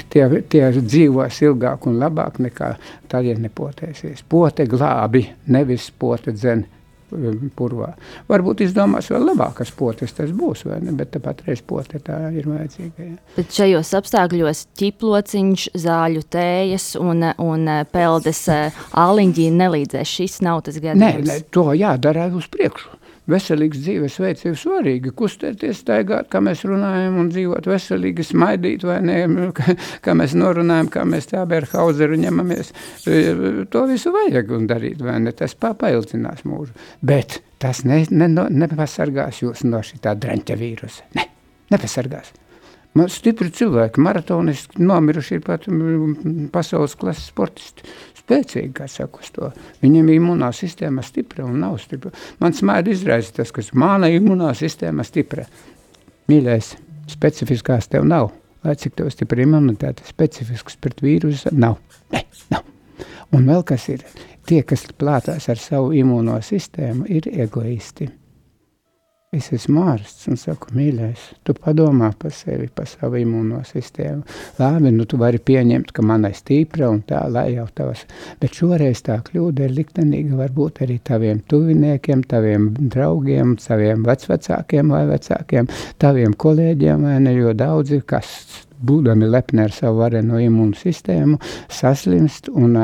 Tie, 0.09 0.25
tie 0.49 0.71
dzīvos 0.73 1.43
ilgāk 1.45 1.87
un 1.87 1.99
labāk 2.01 2.41
nekā 2.41 2.75
tad, 3.09 3.25
ja 3.25 3.37
nepotēsies. 3.37 4.25
Pote 4.29 4.65
glābi, 4.67 5.27
nevis 5.47 5.91
pote 5.91 6.33
dzen 6.33 6.65
purvā. 7.59 7.93
Varbūt 8.29 8.65
izdomās 8.67 9.11
vēl 9.13 9.27
labākas 9.31 9.73
potes, 9.77 10.15
tas 10.17 10.33
būs, 10.35 10.67
ne, 10.69 10.95
bet 10.99 11.17
patreiz 11.25 11.63
pote 11.67 12.01
tā 12.05 12.21
ir 12.37 12.49
vajadzīga. 12.49 13.09
Ja. 13.09 13.17
Bet 13.37 13.55
šajos 13.57 13.95
apstākļos 14.01 14.65
ķiplociņš, 14.79 15.69
zāļu 15.87 16.25
tējas 16.33 16.91
un, 17.01 17.31
un 17.45 17.73
peldes 17.93 18.45
āliņģi 18.49 19.51
nelīdzēs. 19.59 20.15
Šis 20.19 20.41
nav 20.47 20.65
tas 20.69 20.81
gadījums. 20.83 21.25
Nē, 21.25 21.27
nē, 21.29 21.41
to 21.55 21.71
jādara 21.79 22.29
uz 22.35 22.51
priekšu 22.53 22.98
veselīgs 23.31 23.83
dzīvesveids 23.85 24.47
ir 24.49 24.57
svarīgi. 24.59 25.13
Kustēties, 25.19 25.83
staigāt, 25.85 26.31
kā 26.33 26.41
mēs 26.45 26.65
runājam, 26.69 27.19
un 27.23 27.31
dzīvot 27.33 27.69
veselīgi, 27.69 28.27
smaidīt, 28.31 28.87
vai 28.89 28.99
ne, 29.05 29.19
kā, 29.57 29.77
kā 30.05 30.17
mēs 30.19 30.37
norunājam, 30.39 30.91
kā 30.95 31.05
mēs 31.09 31.31
tā 31.33 31.45
Berhauseru 31.49 32.19
ņemamies. 32.21 32.73
To 33.73 33.85
visu 33.91 34.15
vajag 34.15 34.53
un 34.57 34.67
darīt, 34.71 35.03
vai 35.05 35.19
ne? 35.25 35.35
Tas 35.37 35.57
papaildzinās 35.59 36.45
mūžu. 36.49 36.75
Bet 37.05 37.41
tas 37.63 37.85
ne, 37.89 38.03
ne, 38.11 38.29
nepasargās 38.65 39.43
jūs 39.45 39.65
no 39.69 39.83
šī 39.85 40.03
tā 40.05 40.17
draņķa 40.19 40.59
vīrusa. 40.59 41.09
Ne, 41.19 41.29
nepasargās. 41.75 42.35
Man 42.97 43.11
stipri 43.13 43.51
cilvēki, 43.55 44.01
maratonisti, 44.03 44.81
nomiruši 44.83 45.37
ir 45.37 45.43
pat 45.45 45.67
pasaules 46.51 46.97
klases 46.99 47.29
sportisti 47.31 47.85
spēcīgi, 48.29 48.73
kā 48.77 48.89
saka, 48.91 49.23
uz 49.23 49.31
to. 49.33 49.49
Viņam 49.83 50.11
imunā 50.13 50.51
sistēma 50.53 51.03
stipra 51.07 51.47
un 51.47 51.57
nav 51.63 51.79
stipra. 51.81 52.13
Man 52.43 52.53
smēda 52.53 52.93
izraisa 52.93 53.33
tas, 53.41 53.53
ka 53.55 53.65
mana 53.73 54.11
imunā 54.13 54.53
sistēma 54.57 55.07
stipra. 55.07 55.47
Mīļais, 56.29 56.75
specifiskās 57.09 57.89
tev 57.89 58.05
nav. 58.05 58.31
Lai 58.67 58.75
cik 58.77 58.99
tev 58.99 59.09
stipra 59.15 59.45
imunitāte, 59.45 60.05
specifisks 60.05 60.77
pret 60.83 61.01
vīrusu 61.01 61.55
nav. 61.57 61.79
Ne, 62.13 62.25
nav. 62.53 62.67
Un 63.33 63.49
vēl 63.49 63.65
kas 63.65 63.89
ir, 63.93 64.05
tie, 64.49 64.61
kas 64.67 64.85
plātās 64.99 65.49
ar 65.49 65.61
savu 65.63 65.95
imuno 65.97 66.41
sistēmu, 66.45 67.07
ir 67.09 67.31
egoisti. 67.33 68.11
Es 69.37 69.51
esmu 69.53 69.83
ārsts 69.93 70.25
un 70.33 70.39
saku, 70.41 70.71
mīļais, 70.73 71.21
tu 71.45 71.53
padomā 71.53 72.07
par 72.17 72.33
sevi, 72.33 72.65
par 72.73 72.87
savu 72.89 73.19
imūno 73.21 73.59
sistēmu. 73.69 74.23
Labi, 74.57 74.89
nu 74.97 75.05
tu 75.05 75.19
vari 75.21 75.37
pieņemt, 75.37 75.91
ka 75.93 76.01
man 76.01 76.25
ir 76.25 76.33
stipra 76.39 76.89
un 76.89 77.03
tā, 77.05 77.19
lai 77.29 77.51
jau 77.53 77.67
tavas. 77.77 78.07
Bet 78.41 78.57
šoreiz 78.57 79.03
tā 79.05 79.19
kļūda 79.27 79.67
ir 79.67 79.75
liktenīga 79.77 80.39
varbūt 80.39 80.81
arī 80.87 80.97
taviem 81.05 81.43
tuviniekiem, 81.45 82.23
taviem 82.31 82.71
draugiem, 82.79 83.59
saviem 83.61 84.09
vecvecākiem 84.09 84.97
vai 84.97 85.03
vecākiem, 85.13 85.69
taviem 86.01 86.33
kolēģiem, 86.33 87.05
vai 87.11 87.19
ne, 87.27 87.37
jo 87.37 87.53
daudzi, 87.53 88.01
kas 88.09 88.33
būdami 88.85 89.29
lepni 89.31 89.65
ar 89.65 89.75
savu 89.75 90.03
vareno 90.03 90.41
imūnu 90.43 90.79
sistēmu, 90.79 91.39
saslimst 91.73 92.51
un 92.53 92.79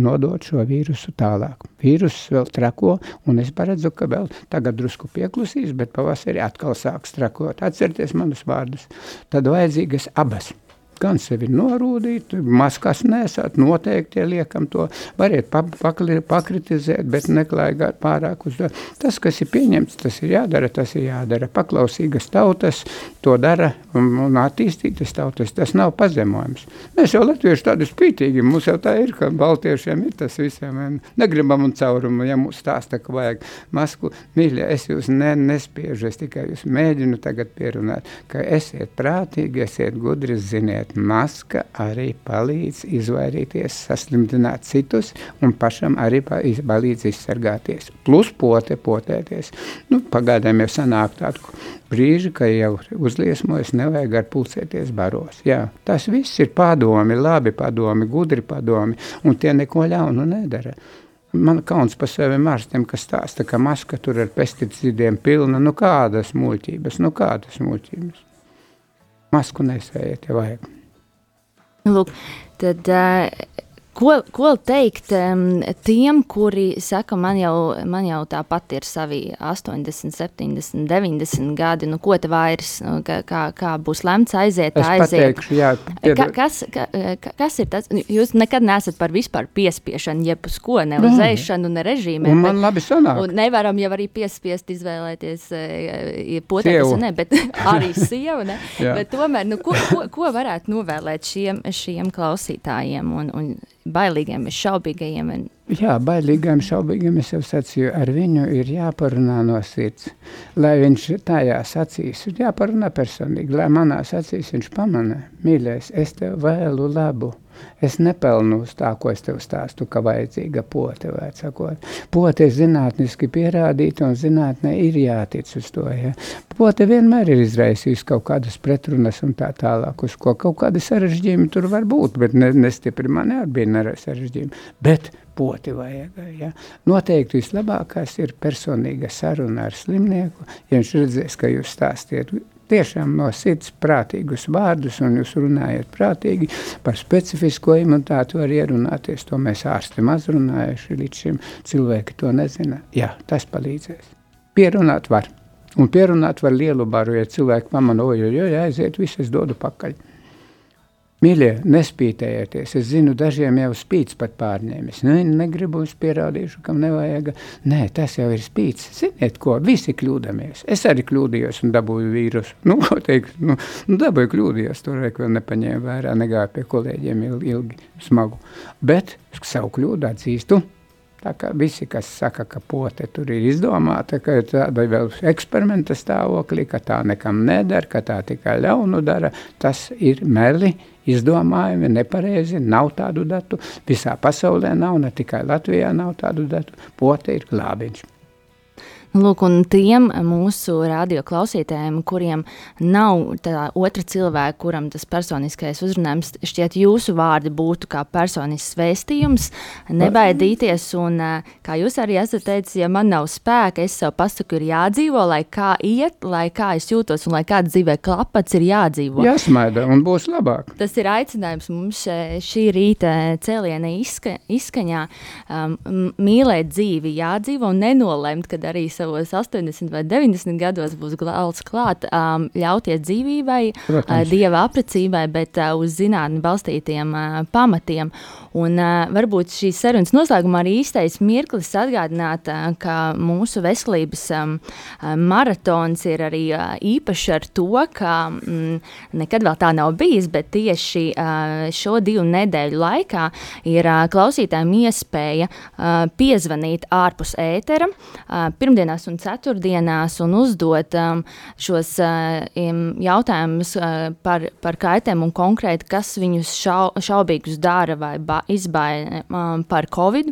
nodot 0.00 0.46
šo 0.46 0.64
vīrusu 0.68 1.14
tālāk. 1.18 1.66
Vīruss 1.82 2.30
vēl 2.32 2.48
trako, 2.54 2.98
un 3.26 3.42
es 3.42 3.52
paredzu, 3.56 3.92
ka 3.94 4.08
vēl 4.10 4.30
tagad 4.52 4.78
drusku 4.80 5.10
pieklusīs, 5.14 5.74
bet 5.76 5.94
pavasarī 5.96 6.42
atkal 6.44 6.76
sāks 6.78 7.16
trakot. 7.16 7.62
Atcerieties 7.64 8.16
manus 8.16 8.44
vārdus. 8.48 8.88
Tad 9.32 9.48
vajadzīgas 9.50 10.10
abas 10.20 10.52
gan 11.00 11.18
sevi 11.22 11.48
norūdīt, 11.50 12.34
maskas 12.44 13.02
nesāt, 13.06 13.56
noteikti 13.60 14.24
liekam 14.28 14.68
to, 14.70 14.88
variet 15.18 15.50
pakritizēt, 15.50 17.06
bet 17.10 17.28
neklaigāt 17.32 18.00
pārāk 18.02 18.46
uz 18.48 18.58
to. 18.60 18.70
Tas, 19.00 19.18
kas 19.22 19.40
ir 19.42 19.50
pieņemts, 19.52 19.98
tas 20.04 20.20
ir 20.22 20.34
jādara, 20.36 20.70
tas 20.72 20.94
ir 20.96 21.08
jādara. 21.08 21.48
Paklausīgas 21.50 22.30
tautas 22.32 22.84
to 23.24 23.36
dara 23.40 23.72
un, 23.96 24.10
un 24.26 24.38
attīstītas 24.40 25.14
tautas, 25.16 25.52
tas 25.56 25.74
nav 25.78 25.94
pazemojums. 25.98 26.66
Mēs 26.96 27.14
jau 27.16 27.22
latvieši 27.24 27.66
tādi 27.70 27.88
spītīgi, 27.88 28.44
mums 28.44 28.68
jau 28.68 28.76
tā 28.82 28.96
ir, 29.02 29.14
ka 29.16 29.30
baltiešiem 29.34 30.04
ir 30.08 30.16
tas 30.20 30.38
visiem, 30.40 31.00
negribam 31.20 31.66
un 31.66 31.74
caurumu, 31.76 32.24
ja 32.28 32.38
mums 32.40 32.60
stāsta, 32.62 33.00
ka 33.02 33.14
vajag 33.14 33.44
masku, 33.76 34.12
mīļa, 34.38 34.68
es 34.74 34.88
jūs 34.90 35.10
ne, 35.12 35.32
nespiežu, 35.38 36.08
es 36.10 36.20
tikai 36.20 36.48
jūs 36.50 36.66
mēģinu 36.68 37.20
tagad 37.24 37.52
pierunāt, 37.56 38.08
ka 38.30 38.42
esiet 38.44 38.94
prātīgi, 38.98 39.64
esiet 39.66 39.98
gudri, 40.00 40.38
ziniet, 40.40 40.89
bet 40.90 40.96
maska 40.96 41.64
arī 41.78 42.14
palīdz 42.24 42.84
izvairīties, 42.84 43.86
saslimtināt 43.88 44.64
citus 44.64 45.12
un 45.42 45.52
pašam 45.52 45.96
arī 45.98 46.20
palīdz 46.22 47.06
izsargāties. 47.06 47.90
Plus 48.04 48.30
pote, 48.32 48.76
potēties. 48.76 49.52
Nu, 49.90 50.00
pagaidām 50.00 50.60
jau 50.60 50.68
sanāk 50.68 51.18
tādu 51.18 51.40
brīži, 51.90 52.32
ka 52.32 52.46
jau 52.46 52.78
uzliesmojas, 52.96 53.72
nevajag 53.72 54.14
ar 54.14 54.24
pulcēties 54.30 54.90
baros. 54.92 55.42
Jā, 55.44 55.68
tas 55.84 56.08
viss 56.08 56.40
ir 56.40 56.50
padomi, 56.54 57.16
labi 57.16 57.52
padomi, 57.52 58.06
gudri 58.06 58.42
padomi, 58.42 58.96
un 59.24 59.36
tie 59.36 59.54
neko 59.54 59.86
ļaunu 59.86 60.26
nedara. 60.26 60.74
Man 61.32 61.62
kauns 61.62 61.94
par 61.94 62.10
sevi 62.10 62.40
ārstiem, 62.50 62.84
kas 62.84 63.06
stāsta, 63.06 63.46
ka 63.46 63.58
maska 63.58 64.00
tur 64.02 64.18
ar 64.18 64.32
pesticīdiem 64.34 65.20
pilna. 65.22 65.62
Nu 65.62 65.70
kādas 65.78 66.34
muļķības, 66.34 66.98
nu 66.98 67.12
kādas 67.14 67.62
muļķības. 67.62 68.26
Masku 69.30 69.62
nesējiet, 69.62 70.26
ja 70.26 70.34
vajag. 70.34 70.79
Lūk, 71.88 72.10
tad 72.60 72.88
uh, 72.92 73.30
Ko, 74.00 74.14
ko 74.32 74.54
teikt 74.56 75.10
um, 75.12 75.60
tiem, 75.84 76.22
kuri 76.24 76.78
saka, 76.80 77.18
man 77.20 77.36
jau, 77.36 77.74
man 77.84 78.06
jau 78.08 78.22
tāpat 78.32 78.72
ir 78.78 78.86
savi 78.88 79.18
80, 79.36 80.14
70, 80.16 80.86
90 80.88 81.50
gadi, 81.58 81.88
nu 81.90 81.98
ko 82.00 82.16
te 82.16 82.30
vairs, 82.32 82.78
nu, 82.80 83.02
kā, 83.04 83.18
kā, 83.28 83.42
kā 83.56 83.74
būs 83.84 84.00
lemts 84.08 84.32
aiziet, 84.40 84.78
es 84.80 84.88
aiziet. 84.88 85.36
Pateikšu, 85.36 85.56
jā, 85.58 85.72
pied... 86.00 86.16
ka, 86.16 86.30
kas, 86.32 86.62
ka, 86.72 86.86
kas 87.36 87.60
ir 87.60 87.68
tas? 87.74 87.90
Jūs 87.92 88.32
nekad 88.40 88.64
neesat 88.64 88.96
par 88.96 89.12
vispār 89.12 89.50
piespiešanu, 89.52 90.24
jeb 90.30 90.48
uz 90.48 90.56
ko, 90.64 90.78
ne 90.88 91.02
uz 91.04 91.20
ēšanu, 91.26 91.68
ne 91.74 91.84
režīmiem. 91.84 92.32
Un 92.32 92.46
man 92.46 92.64
labi 92.64 92.80
sanāk. 92.84 93.20
Un 93.26 93.36
nevaram 93.36 93.76
jau 93.82 93.92
arī 93.98 94.08
piespiest 94.08 94.72
izvēlēties, 94.78 95.44
ja 95.52 96.46
potēties, 96.48 96.94
ne, 97.04 97.12
bet 97.20 97.36
arī 97.74 97.92
sievu, 97.98 98.48
ne. 98.48 98.56
bet 98.80 99.12
tomēr, 99.12 99.44
nu, 99.50 99.60
ko, 99.60 99.76
ko, 99.92 100.08
ko 100.16 100.32
varētu 100.32 100.72
novēlēt 100.72 101.28
šiem, 101.34 101.60
šiem 101.68 102.08
klausītājiem 102.16 103.12
un, 103.20 103.30
un 103.36 103.52
bailīgiem, 103.94 104.46
šaubīgajiem. 104.54 105.32
Un... 105.34 105.44
Jā, 105.78 105.96
bailīgiem, 106.02 106.62
šaubīgiem 106.64 107.20
es 107.22 107.32
jau 107.34 107.42
sacīju, 107.46 107.90
ar 107.96 108.10
viņu 108.14 108.46
ir 108.58 108.72
jāparunā 108.74 109.40
no 109.46 109.60
sirds. 109.66 110.10
Lai 110.60 110.76
viņš 110.82 111.06
tajās 111.28 111.76
acīs, 111.82 112.24
ir 112.30 112.42
jāparunā 112.46 112.90
personīgi, 112.94 113.54
lai 113.54 113.68
manās 113.72 114.14
acīs 114.16 114.52
viņš 114.56 114.70
pamanā, 114.74 115.20
mīļais, 115.46 115.92
es 116.02 116.16
tev 116.18 116.40
vēlu 116.44 116.90
labu. 116.94 117.34
Es 117.80 117.96
nepelnu 118.02 118.60
uz 118.64 118.74
tā, 118.76 118.90
ko 119.00 119.12
es 119.12 119.22
tev 119.24 119.38
stāstu, 119.40 119.86
ka 119.88 120.02
vajadzīga 120.04 120.62
pote, 120.68 121.12
vai 121.14 121.30
sakot. 121.36 121.86
Pote 122.12 122.48
ir 122.48 122.52
zinātniski 122.56 123.30
pierādīta, 123.32 124.08
un 124.10 124.18
zinātnē 124.20 124.74
ir 124.84 124.98
jātic 125.00 125.54
uz 125.56 125.70
to. 125.74 125.86
Ja. 125.94 126.12
Pote 126.56 126.84
vienmēr 126.90 127.32
ir 127.32 127.40
izraisījusi 127.46 128.06
kaut 128.12 128.26
kādas 128.28 128.60
pretrunas 128.60 129.22
un 129.26 129.32
tā 129.38 129.48
tālāk, 129.56 130.04
uz 130.04 130.18
ko 130.20 130.36
kaut 130.40 130.60
kādi 130.60 130.82
sarežģījumi 130.84 131.48
tur 131.54 131.70
var 131.72 131.88
būt, 131.88 132.20
bet 132.20 132.36
ne, 132.36 132.52
nestipri 132.66 133.08
man 133.08 133.32
arī 133.40 133.60
bija 133.60 133.96
sarežģījumi. 134.04 134.64
Bet 134.84 135.12
poti 135.40 135.72
vajag. 135.72 136.20
Ja. 136.36 136.52
Noteikti 136.90 137.38
vislabākais 137.40 138.18
ir 138.20 138.36
personīga 138.36 139.08
saruna 139.12 139.70
ar 139.70 139.76
slimnieku, 139.76 140.44
ja 140.68 140.76
viņš 140.76 140.96
redzēs, 140.98 141.38
ka 141.40 141.48
jūs 141.48 141.72
stāstiet 141.78 142.34
tiešām 142.70 143.16
no 143.18 143.30
sirds 143.34 143.72
prātīgus 143.82 144.46
vārdus, 144.52 145.00
un 145.04 145.18
jūs 145.20 145.34
runājat 145.38 145.90
prātīgi 145.94 146.50
par 146.84 146.98
specifisko 146.98 147.76
imunitāti, 147.80 148.38
var 148.40 148.54
ierunāties. 148.54 149.26
To 149.30 149.40
mēs 149.42 149.66
ārsti 149.68 150.04
maz 150.06 150.28
runājuši 150.30 150.98
līdz 151.02 151.24
šim. 151.24 151.42
Cilvēki 151.66 152.16
to 152.22 152.32
nezina. 152.36 152.80
Jā, 152.96 153.12
tas 153.30 153.46
palīdzēs. 153.50 154.14
Pierunāt 154.56 155.10
var. 155.10 155.28
Un 155.78 155.86
pierunāt 155.92 156.42
var 156.42 156.54
lielu 156.54 156.86
baru, 156.90 157.14
ja 157.14 157.26
cilvēki 157.30 157.70
pamana, 157.70 158.02
oj, 158.02 158.26
oj, 158.26 158.56
aiziet, 158.64 158.98
visu 158.98 159.22
es 159.22 159.30
dodu 159.30 159.54
pakaļ. 159.58 159.94
Mīļie, 161.20 161.50
nespītējieties. 161.68 162.70
Es 162.78 162.86
zinu, 162.88 163.12
dažiem 163.18 163.58
jau 163.60 163.74
spīts 163.76 164.16
pat 164.16 164.38
pārņēmis. 164.40 165.02
Nu, 165.04 165.18
negribu 165.36 165.82
es 165.84 165.92
pierādīšu, 166.00 166.62
kam 166.64 166.80
nevajag. 166.80 167.28
Nē, 167.68 167.82
tas 167.98 168.16
jau 168.16 168.30
ir 168.32 168.40
spīts. 168.40 168.88
Ziniet, 168.96 169.36
ko 169.42 169.58
visi 169.60 169.92
kļūdāmies. 169.92 170.64
Es 170.64 170.86
arī 170.88 171.04
kļūdījos 171.10 171.60
un 171.66 171.76
dabūju 171.76 172.14
vīrusu. 172.16 172.56
Nu, 172.64 172.78
ko 172.80 172.96
teikt, 173.04 173.36
nu, 173.44 173.58
nu 173.92 174.00
dabūju 174.00 174.32
kļūdījos. 174.32 174.84
Tur 174.86 175.04
vēl 175.04 175.36
nepaņēmu 175.36 175.84
vērā, 175.84 176.16
negāju 176.24 176.54
pie 176.56 176.68
kolēģiem 176.72 177.24
ilgi, 177.28 177.52
ilgi 177.52 177.80
smagu. 178.08 178.40
Bet 178.80 179.18
savu 179.44 179.68
kļūdu 179.76 180.08
atzīstu. 180.14 180.64
Tā 181.20 181.34
kā 181.36 181.50
visi, 181.52 181.84
kas 181.84 182.08
saka, 182.16 182.46
ka 182.48 182.62
pote 182.64 183.04
tur 183.12 183.28
ir 183.28 183.44
izdomāta, 183.50 184.22
ka 184.24 184.38
tāda 184.48 184.86
vēl 184.88 185.10
eksperimenta 185.28 185.92
stāvoklī, 185.96 186.64
ka 186.68 186.80
tā 186.80 187.02
nekam 187.04 187.42
nedara, 187.44 187.88
ka 187.90 188.00
tā 188.00 188.16
tikai 188.30 188.56
ļaunu 188.64 189.02
dara, 189.04 189.28
tas 189.60 189.90
ir 189.98 190.22
meli 190.24 190.72
izdomājumi, 191.10 191.90
nepareizi, 191.92 192.60
nav 192.60 192.94
tādu 192.96 193.26
datu. 193.28 193.60
Visā 193.88 194.16
pasaulē 194.20 194.72
nav, 194.78 194.96
ne 195.02 195.12
tikai 195.12 195.42
Latvijā 195.48 195.92
nav 195.96 196.16
tādu 196.22 196.48
datu. 196.48 196.80
Pote 196.96 197.36
ir 197.36 197.44
glābiņš. 197.52 198.19
Lūk, 199.10 199.40
un 199.42 199.64
tiem 199.66 200.04
mūsu 200.22 200.76
radio 200.86 201.24
klausītājiem, 201.26 201.96
kuriem 202.06 202.44
nav 202.78 203.24
tā 203.42 203.64
otra 203.74 204.04
cilvēka, 204.06 204.54
kuram 204.62 204.86
tas 204.92 205.02
personiskais 205.10 205.80
uzrunājums, 205.82 206.36
šķiet, 206.46 206.76
jūsu 206.78 207.16
vārdi 207.18 207.50
būtu 207.50 207.88
kā 207.90 208.04
personisks 208.06 208.76
vēstījums, 208.78 209.48
nebaidīties. 209.90 210.84
Un, 211.00 211.18
kā 211.66 211.78
jūs 211.80 211.98
arī 211.98 212.20
esat 212.22 212.46
teicis, 212.46 212.76
ja 212.78 212.90
man 212.92 213.10
nav 213.10 213.26
spēka, 213.32 213.82
es 213.82 213.96
sev 213.98 214.12
pasaku, 214.14 214.60
ir 214.60 214.68
jādzīvo, 214.68 215.24
lai 215.32 215.40
kā 215.42 215.72
iet, 215.82 216.22
lai 216.22 216.46
kā 216.54 216.76
es 216.78 216.86
jūtos 216.92 217.26
un 217.26 217.34
lai 217.34 217.42
kāda 217.48 217.66
dzīvē 217.66 217.98
klapats 218.06 218.54
ir 218.60 218.68
jādzīvo. 218.68 219.26
Jāsmaida 219.26 219.88
un 219.90 220.06
būs 220.06 220.30
labāk. 220.30 220.70
Tas 220.78 220.94
ir 221.02 221.10
aicinājums 221.10 221.66
mums 221.74 222.04
šī 222.46 222.68
rīta 222.78 223.16
cēliena 223.42 223.90
izska, 223.98 224.38
izskaņā 224.46 225.02
um, 225.50 225.76
mīlēt 226.14 226.70
dzīvi, 226.70 227.16
jādzīvo 227.18 227.74
un 227.74 227.82
nenolemt, 227.88 228.46
kad 228.54 228.70
arī 228.70 228.86
savos 229.00 229.32
80 229.36 229.90
vai 229.92 230.04
90 230.04 230.60
gados 230.60 230.96
būs 231.00 231.16
galds 231.20 231.64
klāt, 231.66 232.06
um, 232.12 232.48
ļauties 232.56 233.02
dzīvībai, 233.06 233.62
Protams. 233.86 234.12
uh, 234.12 234.28
dieva 234.30 234.64
aprecībai, 234.68 235.24
bet 235.32 235.60
uh, 235.60 235.72
uz 235.80 235.96
zinātni 236.00 236.42
balstītiem 236.44 237.16
uh, 237.16 237.40
pamatiem. 237.54 238.12
Un 238.58 238.80
uh, 238.82 239.06
varbūt 239.14 239.52
šīs 239.54 239.78
sarunas 239.78 240.10
noslēgumā 240.10 240.64
arī 240.64 240.80
īstais 240.80 241.20
mirklis 241.22 241.68
atgādināt, 241.78 242.48
uh, 242.50 242.72
ka 242.82 242.96
mūsu 243.14 243.62
veselības 243.62 244.24
um, 244.34 244.56
maratons 245.30 246.02
ir 246.10 246.24
arī 246.26 246.42
uh, 246.56 246.72
īpašs 246.82 247.26
ar 247.36 247.46
to, 247.54 247.68
ka 247.94 248.14
mm, 248.32 248.80
nekad 249.20 249.46
vēl 249.46 249.58
tā 249.60 249.70
nav 249.76 249.94
bijis, 250.00 250.26
bet 250.32 250.50
tieši 250.56 251.04
uh, 251.12 251.68
šo 251.74 252.00
divu 252.02 252.24
nedēļu 252.26 252.80
laikā 252.80 253.28
ir 253.70 253.86
uh, 253.86 254.00
klausītājiem 254.10 254.74
iespēja 254.80 255.46
uh, 255.46 256.10
piezvanīt 256.18 256.88
ārpus 256.90 257.36
ētera 257.38 257.86
uh, 257.86 258.50
pirmdienās 258.58 259.06
un 259.12 259.20
ceturtdienās 259.22 260.18
un 260.26 260.34
uzdot 260.40 260.98
um, 260.98 261.22
šos 261.54 261.94
uh, 262.02 262.42
jautājumus 263.06 263.76
uh, 263.78 264.10
par, 264.26 264.50
par 264.58 264.80
kaitēm 264.82 265.22
un 265.22 265.30
konkrēti, 265.38 265.86
kas 265.94 266.16
viņus 266.18 266.58
šau, 266.64 266.82
šaubīgus 266.98 267.62
dara 267.62 267.94
vai 268.00 268.16
ba 268.18 268.39
izbaida 268.48 269.22
um, 269.28 269.64
par 269.64 269.88
covid. 269.92 270.30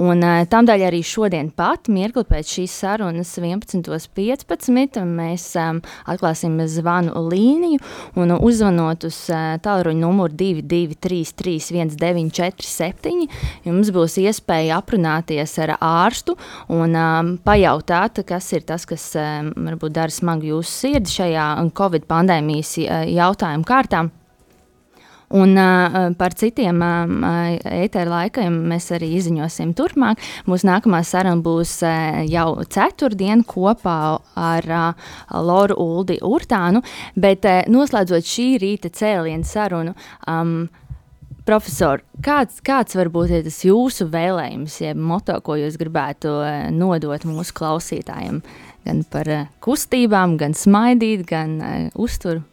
Un, 0.00 0.22
uh, 0.22 0.42
Tādēļ 0.50 0.86
arī 0.88 1.00
šodien 1.06 1.50
pat, 1.54 1.88
mirkli 1.92 2.24
pēc 2.28 2.54
šīs 2.56 2.74
sarunas 2.82 3.32
11.15. 3.38 5.00
mēs 5.06 5.46
um, 5.60 5.80
atklāsim 6.10 6.58
zvanu 6.70 7.24
līniju 7.30 7.80
un 8.20 8.34
uzzvanot 8.36 9.06
uz 9.08 9.18
uh, 9.32 9.56
tālruņa 9.62 10.00
numuru 10.00 10.34
223 10.36 11.60
1947. 11.70 13.26
Jums 13.66 13.92
būs 13.94 14.18
iespēja 14.22 14.80
aprunāties 14.80 15.56
ar 15.64 15.76
ārstu 15.78 16.36
un 16.72 16.96
um, 16.96 17.34
pajautāt, 17.44 18.22
kas 18.28 18.52
ir 18.56 18.66
tas, 18.68 18.86
kas 18.88 19.10
um, 19.18 19.52
varbūt 19.70 19.96
dara 19.98 20.14
smagu 20.14 20.54
jūsu 20.54 20.76
sirdi 20.86 21.18
šajā 21.18 21.50
Covid 21.76 22.08
pandēmijas 22.10 22.76
uh, 22.84 23.04
jautājumu 23.10 23.68
kārtā. 23.68 24.08
Un 25.30 25.54
uh, 25.54 26.10
par 26.18 26.34
citiem 26.34 26.80
uh, 26.82 27.52
ēteru 27.70 28.10
laikiem 28.10 28.54
mēs 28.72 28.88
arī 28.96 29.12
izziņosim 29.14 29.76
turpmāk. 29.78 30.18
Mūsu 30.50 30.66
nākamā 30.66 31.04
saruna 31.06 31.38
būs 31.44 31.76
uh, 31.86 32.24
jau 32.26 32.64
ceturtdien 32.66 33.44
kopā 33.46 34.00
ar 34.34 34.66
uh, 34.74 35.14
Loru 35.38 35.78
Uldi 35.78 36.18
Urtānu, 36.26 36.82
bet 37.14 37.46
uh, 37.46 37.62
noslēdzot 37.70 38.26
šī 38.26 38.48
rīta 38.64 38.90
cēlienu 38.90 39.46
sarunu, 39.46 39.94
um, 40.26 40.66
Profesor, 41.46 42.02
kāds, 42.22 42.58
kāds 42.66 42.98
varbūt 42.98 43.30
ir 43.32 43.46
tas 43.46 43.62
jūsu 43.64 44.10
vēlējums, 44.10 44.76
jeb 44.82 44.98
moto, 44.98 45.38
ko 45.46 45.56
jūs 45.58 45.78
gribētu 45.80 46.34
nodot 46.74 47.24
mūsu 47.26 47.54
klausītājiem? 47.56 48.42
Gan 48.84 49.02
par 49.10 49.30
kustībām, 49.64 50.36
gan 50.38 50.54
smaidīt, 50.58 51.24
gan 51.30 51.58
uzturu 51.98 52.44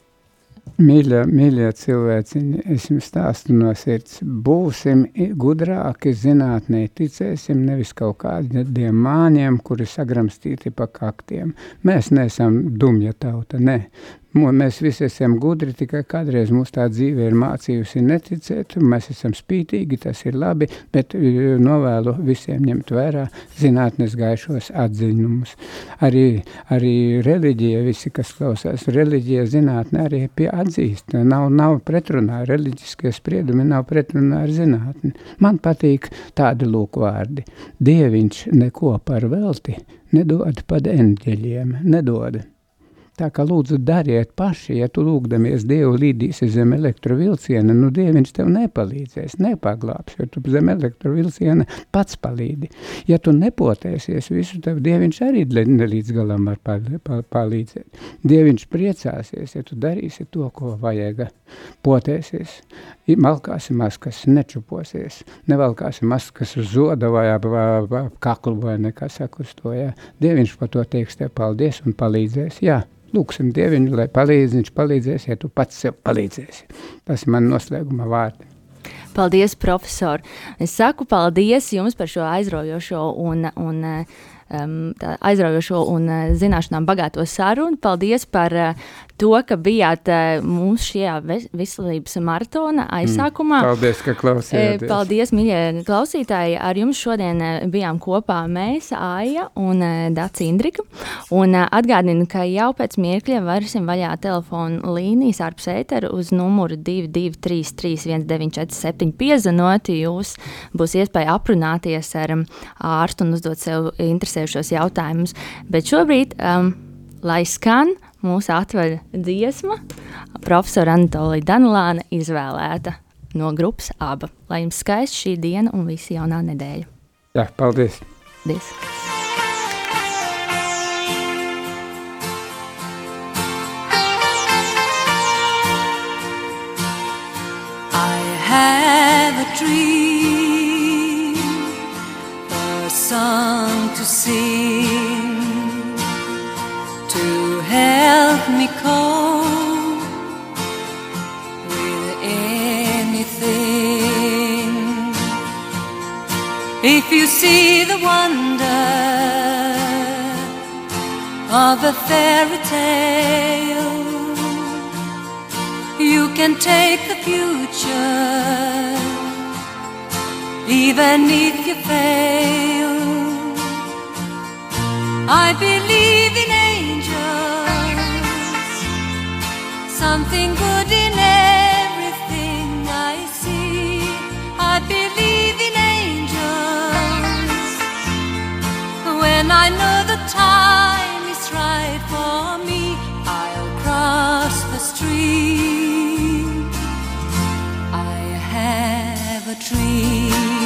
Mīļie, 0.77 1.23
mīļie 1.25 1.71
cilvēci, 1.79 2.41
es 2.73 2.87
jums 2.91 3.07
stāstu 3.09 3.55
no 3.57 3.71
sirds. 3.77 4.19
Būsim 4.21 5.05
gudrāki 5.39 6.13
zinātnē, 6.13 6.83
ticēsim 6.97 7.63
nevis 7.65 7.95
kaut 7.97 8.19
kādiem 8.21 9.01
māņiem, 9.07 9.57
kuri 9.65 9.87
sagramstīti 9.89 10.73
pa 10.75 10.89
kaktiem. 10.91 11.55
Mēs 11.87 12.11
neesam 12.13 12.61
dumja 12.77 13.15
tauta, 13.17 13.59
ne. 13.59 13.79
Mēs 14.37 14.79
visi 14.83 15.05
esam 15.07 15.37
gudri, 15.41 15.73
tikai 15.77 16.03
kādreiz 16.07 16.51
mūsu 16.53 16.75
tā 16.77 16.87
dzīve 16.91 17.27
ir 17.29 17.35
mācījusi 17.37 18.01
neticēt, 18.05 18.75
mēs 18.81 19.09
esam 19.13 19.33
spītīgi, 19.37 19.99
tas 20.03 20.23
ir 20.25 20.37
labi, 20.39 20.67
bet 20.93 21.15
novēlu 21.15 22.17
visiem 22.27 22.65
ņemt 22.67 22.91
vērā 22.95 23.27
zinātnes 23.59 24.15
gaišos 24.19 24.71
atziņumus. 24.85 25.53
Arī, 26.07 26.25
arī 26.73 26.93
reliģija, 27.25 27.83
visi, 27.85 28.11
kas 28.13 28.33
klausās, 28.37 28.87
reliģija 28.93 29.45
zinātne 29.53 30.05
arī 30.07 30.23
pie 30.33 30.49
atzīst, 30.51 31.15
nav, 31.17 31.49
nav 31.53 31.79
pretrunā, 31.87 32.43
reliģiskie 32.49 33.13
spriedumi 33.15 33.67
nav 33.67 33.87
pretrunā 33.89 34.43
ar 34.45 34.53
zinātni. 34.53 35.13
Man 35.43 35.61
patīk 35.63 36.11
tādi 36.37 36.67
lūk 36.69 36.99
vārdi. 37.01 37.45
Dieviņš 37.79 38.47
neko 38.57 38.97
par 39.05 39.27
velti 39.31 39.77
nedod 40.15 40.63
pad 40.67 40.87
eņģeļiem, 40.91 41.81
nedod. 41.87 42.43
Tā 43.17 43.31
kā 43.33 43.41
lūdzu 43.49 43.79
dariet 43.81 44.35
paši, 44.37 44.75
ja 44.77 44.87
tu 44.93 45.01
lūgdamies 45.01 45.63
Dievu 45.65 45.95
līdīsi 45.97 46.51
zem 46.53 46.75
elektrovilciena, 46.75 47.73
nu 47.73 47.87
Dieviņš 47.89 48.33
tev 48.35 48.49
nepalīdzēs, 48.53 49.39
nepaglāps, 49.41 50.19
jo 50.19 50.27
tu 50.29 50.43
zem 50.53 50.69
elektrovilciena 50.69 51.65
pats 51.95 52.19
palīdi. 52.21 52.69
Ja 53.09 53.17
tu 53.17 53.31
nepotēsies 53.33 54.29
visu, 54.29 54.59
tev 54.61 54.83
Dieviņš 54.85 55.21
arī 55.25 55.47
nelīdz 55.49 56.13
galam 56.13 56.45
var 56.45 56.59
palīdzēt. 57.33 58.03
Dieviņš 58.21 58.65
priecāsies, 58.69 59.55
ja 59.57 59.65
tu 59.65 59.77
darīsi 59.81 60.27
to, 60.29 60.45
ko 60.53 60.75
vajag. 60.77 61.23
Potēsies, 61.81 62.59
malkāsi 63.17 63.73
maskas, 63.77 64.19
nečuposies, 64.29 65.23
nevalkāsi 65.49 66.05
maskas 66.05 66.53
uz 66.61 66.69
zoda 66.75 67.09
vai 67.09 67.31
ap, 67.31 67.49
ap, 67.49 67.97
ap 67.97 68.21
kaklu 68.21 68.59
vai 68.61 68.77
nekā 68.83 69.09
saka 69.09 69.41
uz 69.41 69.55
to, 69.57 69.73
jā. 69.73 69.89
Dieviņš 70.21 70.53
par 70.61 70.69
to 70.75 70.85
teiks 70.85 71.17
tev 71.17 71.33
paldies 71.33 71.81
un 71.81 71.97
palīdzēs, 71.97 72.61
jā. 72.67 72.83
Lūksim 73.15 73.53
Dieviņu, 73.55 73.95
lai 73.95 74.09
palīdz, 74.11 74.57
viņš 74.57 74.71
palīdzēs, 74.75 75.27
ja 75.29 75.37
tu 75.39 75.49
pats 75.53 75.79
sev 75.85 75.95
palīdzēsi. 76.03 76.67
Tas 77.07 77.23
ir 77.23 77.33
man 77.35 77.47
noslēguma 77.51 78.07
vārdi. 78.11 78.47
Paldies, 79.17 79.55
profesor! 79.57 80.21
Es 80.61 80.75
saku 80.77 81.07
paldies 81.09 81.71
jums 81.73 81.95
par 81.97 82.09
šo 82.11 82.25
aizraujošo 82.27 82.99
un, 83.23 83.47
un 83.57 83.79
um, 83.87 84.75
aizraujošo 85.01 85.81
un 85.89 86.05
uh, 86.11 86.27
zināšanām 86.37 86.85
bagāto 86.85 87.25
sarunu. 87.25 87.79
Paldies 87.81 88.27
par 88.29 88.53
uh, 88.53 88.85
to, 89.19 89.43
ka 89.47 89.55
bijāt 89.59 90.07
uh, 90.11 90.39
mūsu 90.45 90.93
šajā 90.93 91.15
veselības 91.57 92.17
maratona 92.23 92.85
aizsākumā. 92.99 93.59
Mm, 93.63 93.67
paldies, 93.71 93.99
ka 94.05 94.11
klausījāties. 94.17 94.89
Paldies, 94.89 95.29
mīļie 95.35 95.83
klausītāji. 95.87 96.55
Ar 96.61 96.75
jums 96.77 96.97
šodien 97.01 97.37
bijām 97.73 97.97
kopā 98.03 98.39
mēs, 98.51 98.91
Aija 98.97 99.43
un 99.59 99.77
Dats 100.15 100.41
Indrika. 100.45 100.81
Un 101.33 101.55
atgādinu, 101.57 102.25
ka 102.29 102.43
jau 102.47 102.73
pēc 102.77 102.97
mirkļa 103.01 103.41
varēsim 103.45 103.83
vaļā 103.89 104.11
telefonu 104.23 104.93
līnijas 104.95 105.39
ar 105.45 105.53
psēteru 105.57 106.07
uz 106.17 106.27
numuru 106.35 106.75
2233197 106.87 109.11
piezanot. 109.17 109.83
Jūs 109.91 110.29
būs 110.77 110.91
iespēja 111.01 111.33
aprunāties 111.37 112.07
ar 112.19 112.29
ārstu 112.77 113.23
un 113.25 113.33
uzdot 113.37 113.59
sev 113.61 113.79
interesējušos 114.01 114.71
jautājumus. 114.75 115.31
Bet 115.71 115.83
šobrīd, 115.89 116.29
um, 116.37 116.65
lai 117.25 117.43
skan 117.49 117.87
mūsu 118.25 118.53
atveļa 118.55 118.99
dziesma, 119.13 119.77
profesora 120.45 120.95
Anatolija 120.97 121.45
Danilāna 121.47 122.05
izvēlēta 122.13 122.97
no 123.37 123.51
grupas 123.53 123.91
aba. 123.99 124.29
Lai 124.49 124.63
jums 124.63 124.81
skaisti 124.83 125.23
šī 125.23 125.35
diena 125.41 125.73
un 125.75 125.87
visi 125.89 126.15
jaunā 126.17 126.41
nedēļa. 126.51 126.87
Jā, 127.37 127.49
paldies! 127.57 127.99
Paldies! 128.43 128.71
I 137.93 138.19
have 138.47 139.35
a 139.43 139.47
dream, 139.59 141.35
a 142.51 142.89
song 142.89 143.89
to 143.95 144.05
sing 144.05 145.16
help 147.67 148.41
me 148.57 148.67
cope 148.83 150.01
with 151.69 152.11
anything. 152.97 153.87
If 156.83 157.11
you 157.11 157.25
see 157.27 157.83
the 157.83 157.99
wonder 158.11 158.63
of 161.51 161.83
a 161.83 161.93
fairy 162.07 162.59
tale, 162.75 163.97
you 165.99 166.29
can 166.35 166.55
take 166.55 167.01
the 167.11 167.17
future, 167.27 168.27
even 170.69 171.29
if 171.29 171.55
you 171.67 171.75
fail. 171.91 172.95
I 175.29 175.53
believe 175.59 176.35
in 176.43 176.49
something 180.07 180.51
good 180.55 180.89
in 181.03 181.13
everything 181.83 182.67
I 183.11 183.13
see. 183.41 183.99
I 184.73 184.75
believe 184.93 185.57
in 185.67 185.75
angels 185.99 187.71
when 189.21 189.45
I 189.63 189.67
know 189.79 189.97
the 190.13 190.19
time 190.45 191.23
is 191.35 191.43
right 191.61 192.01
for 192.11 192.41
me. 192.67 192.83
I'll 193.41 193.71
cross 193.83 194.57
the 194.73 194.81
stream. 194.91 196.51
I 198.13 198.17
have 198.55 199.43
a 199.55 199.57
dream. 199.69 200.56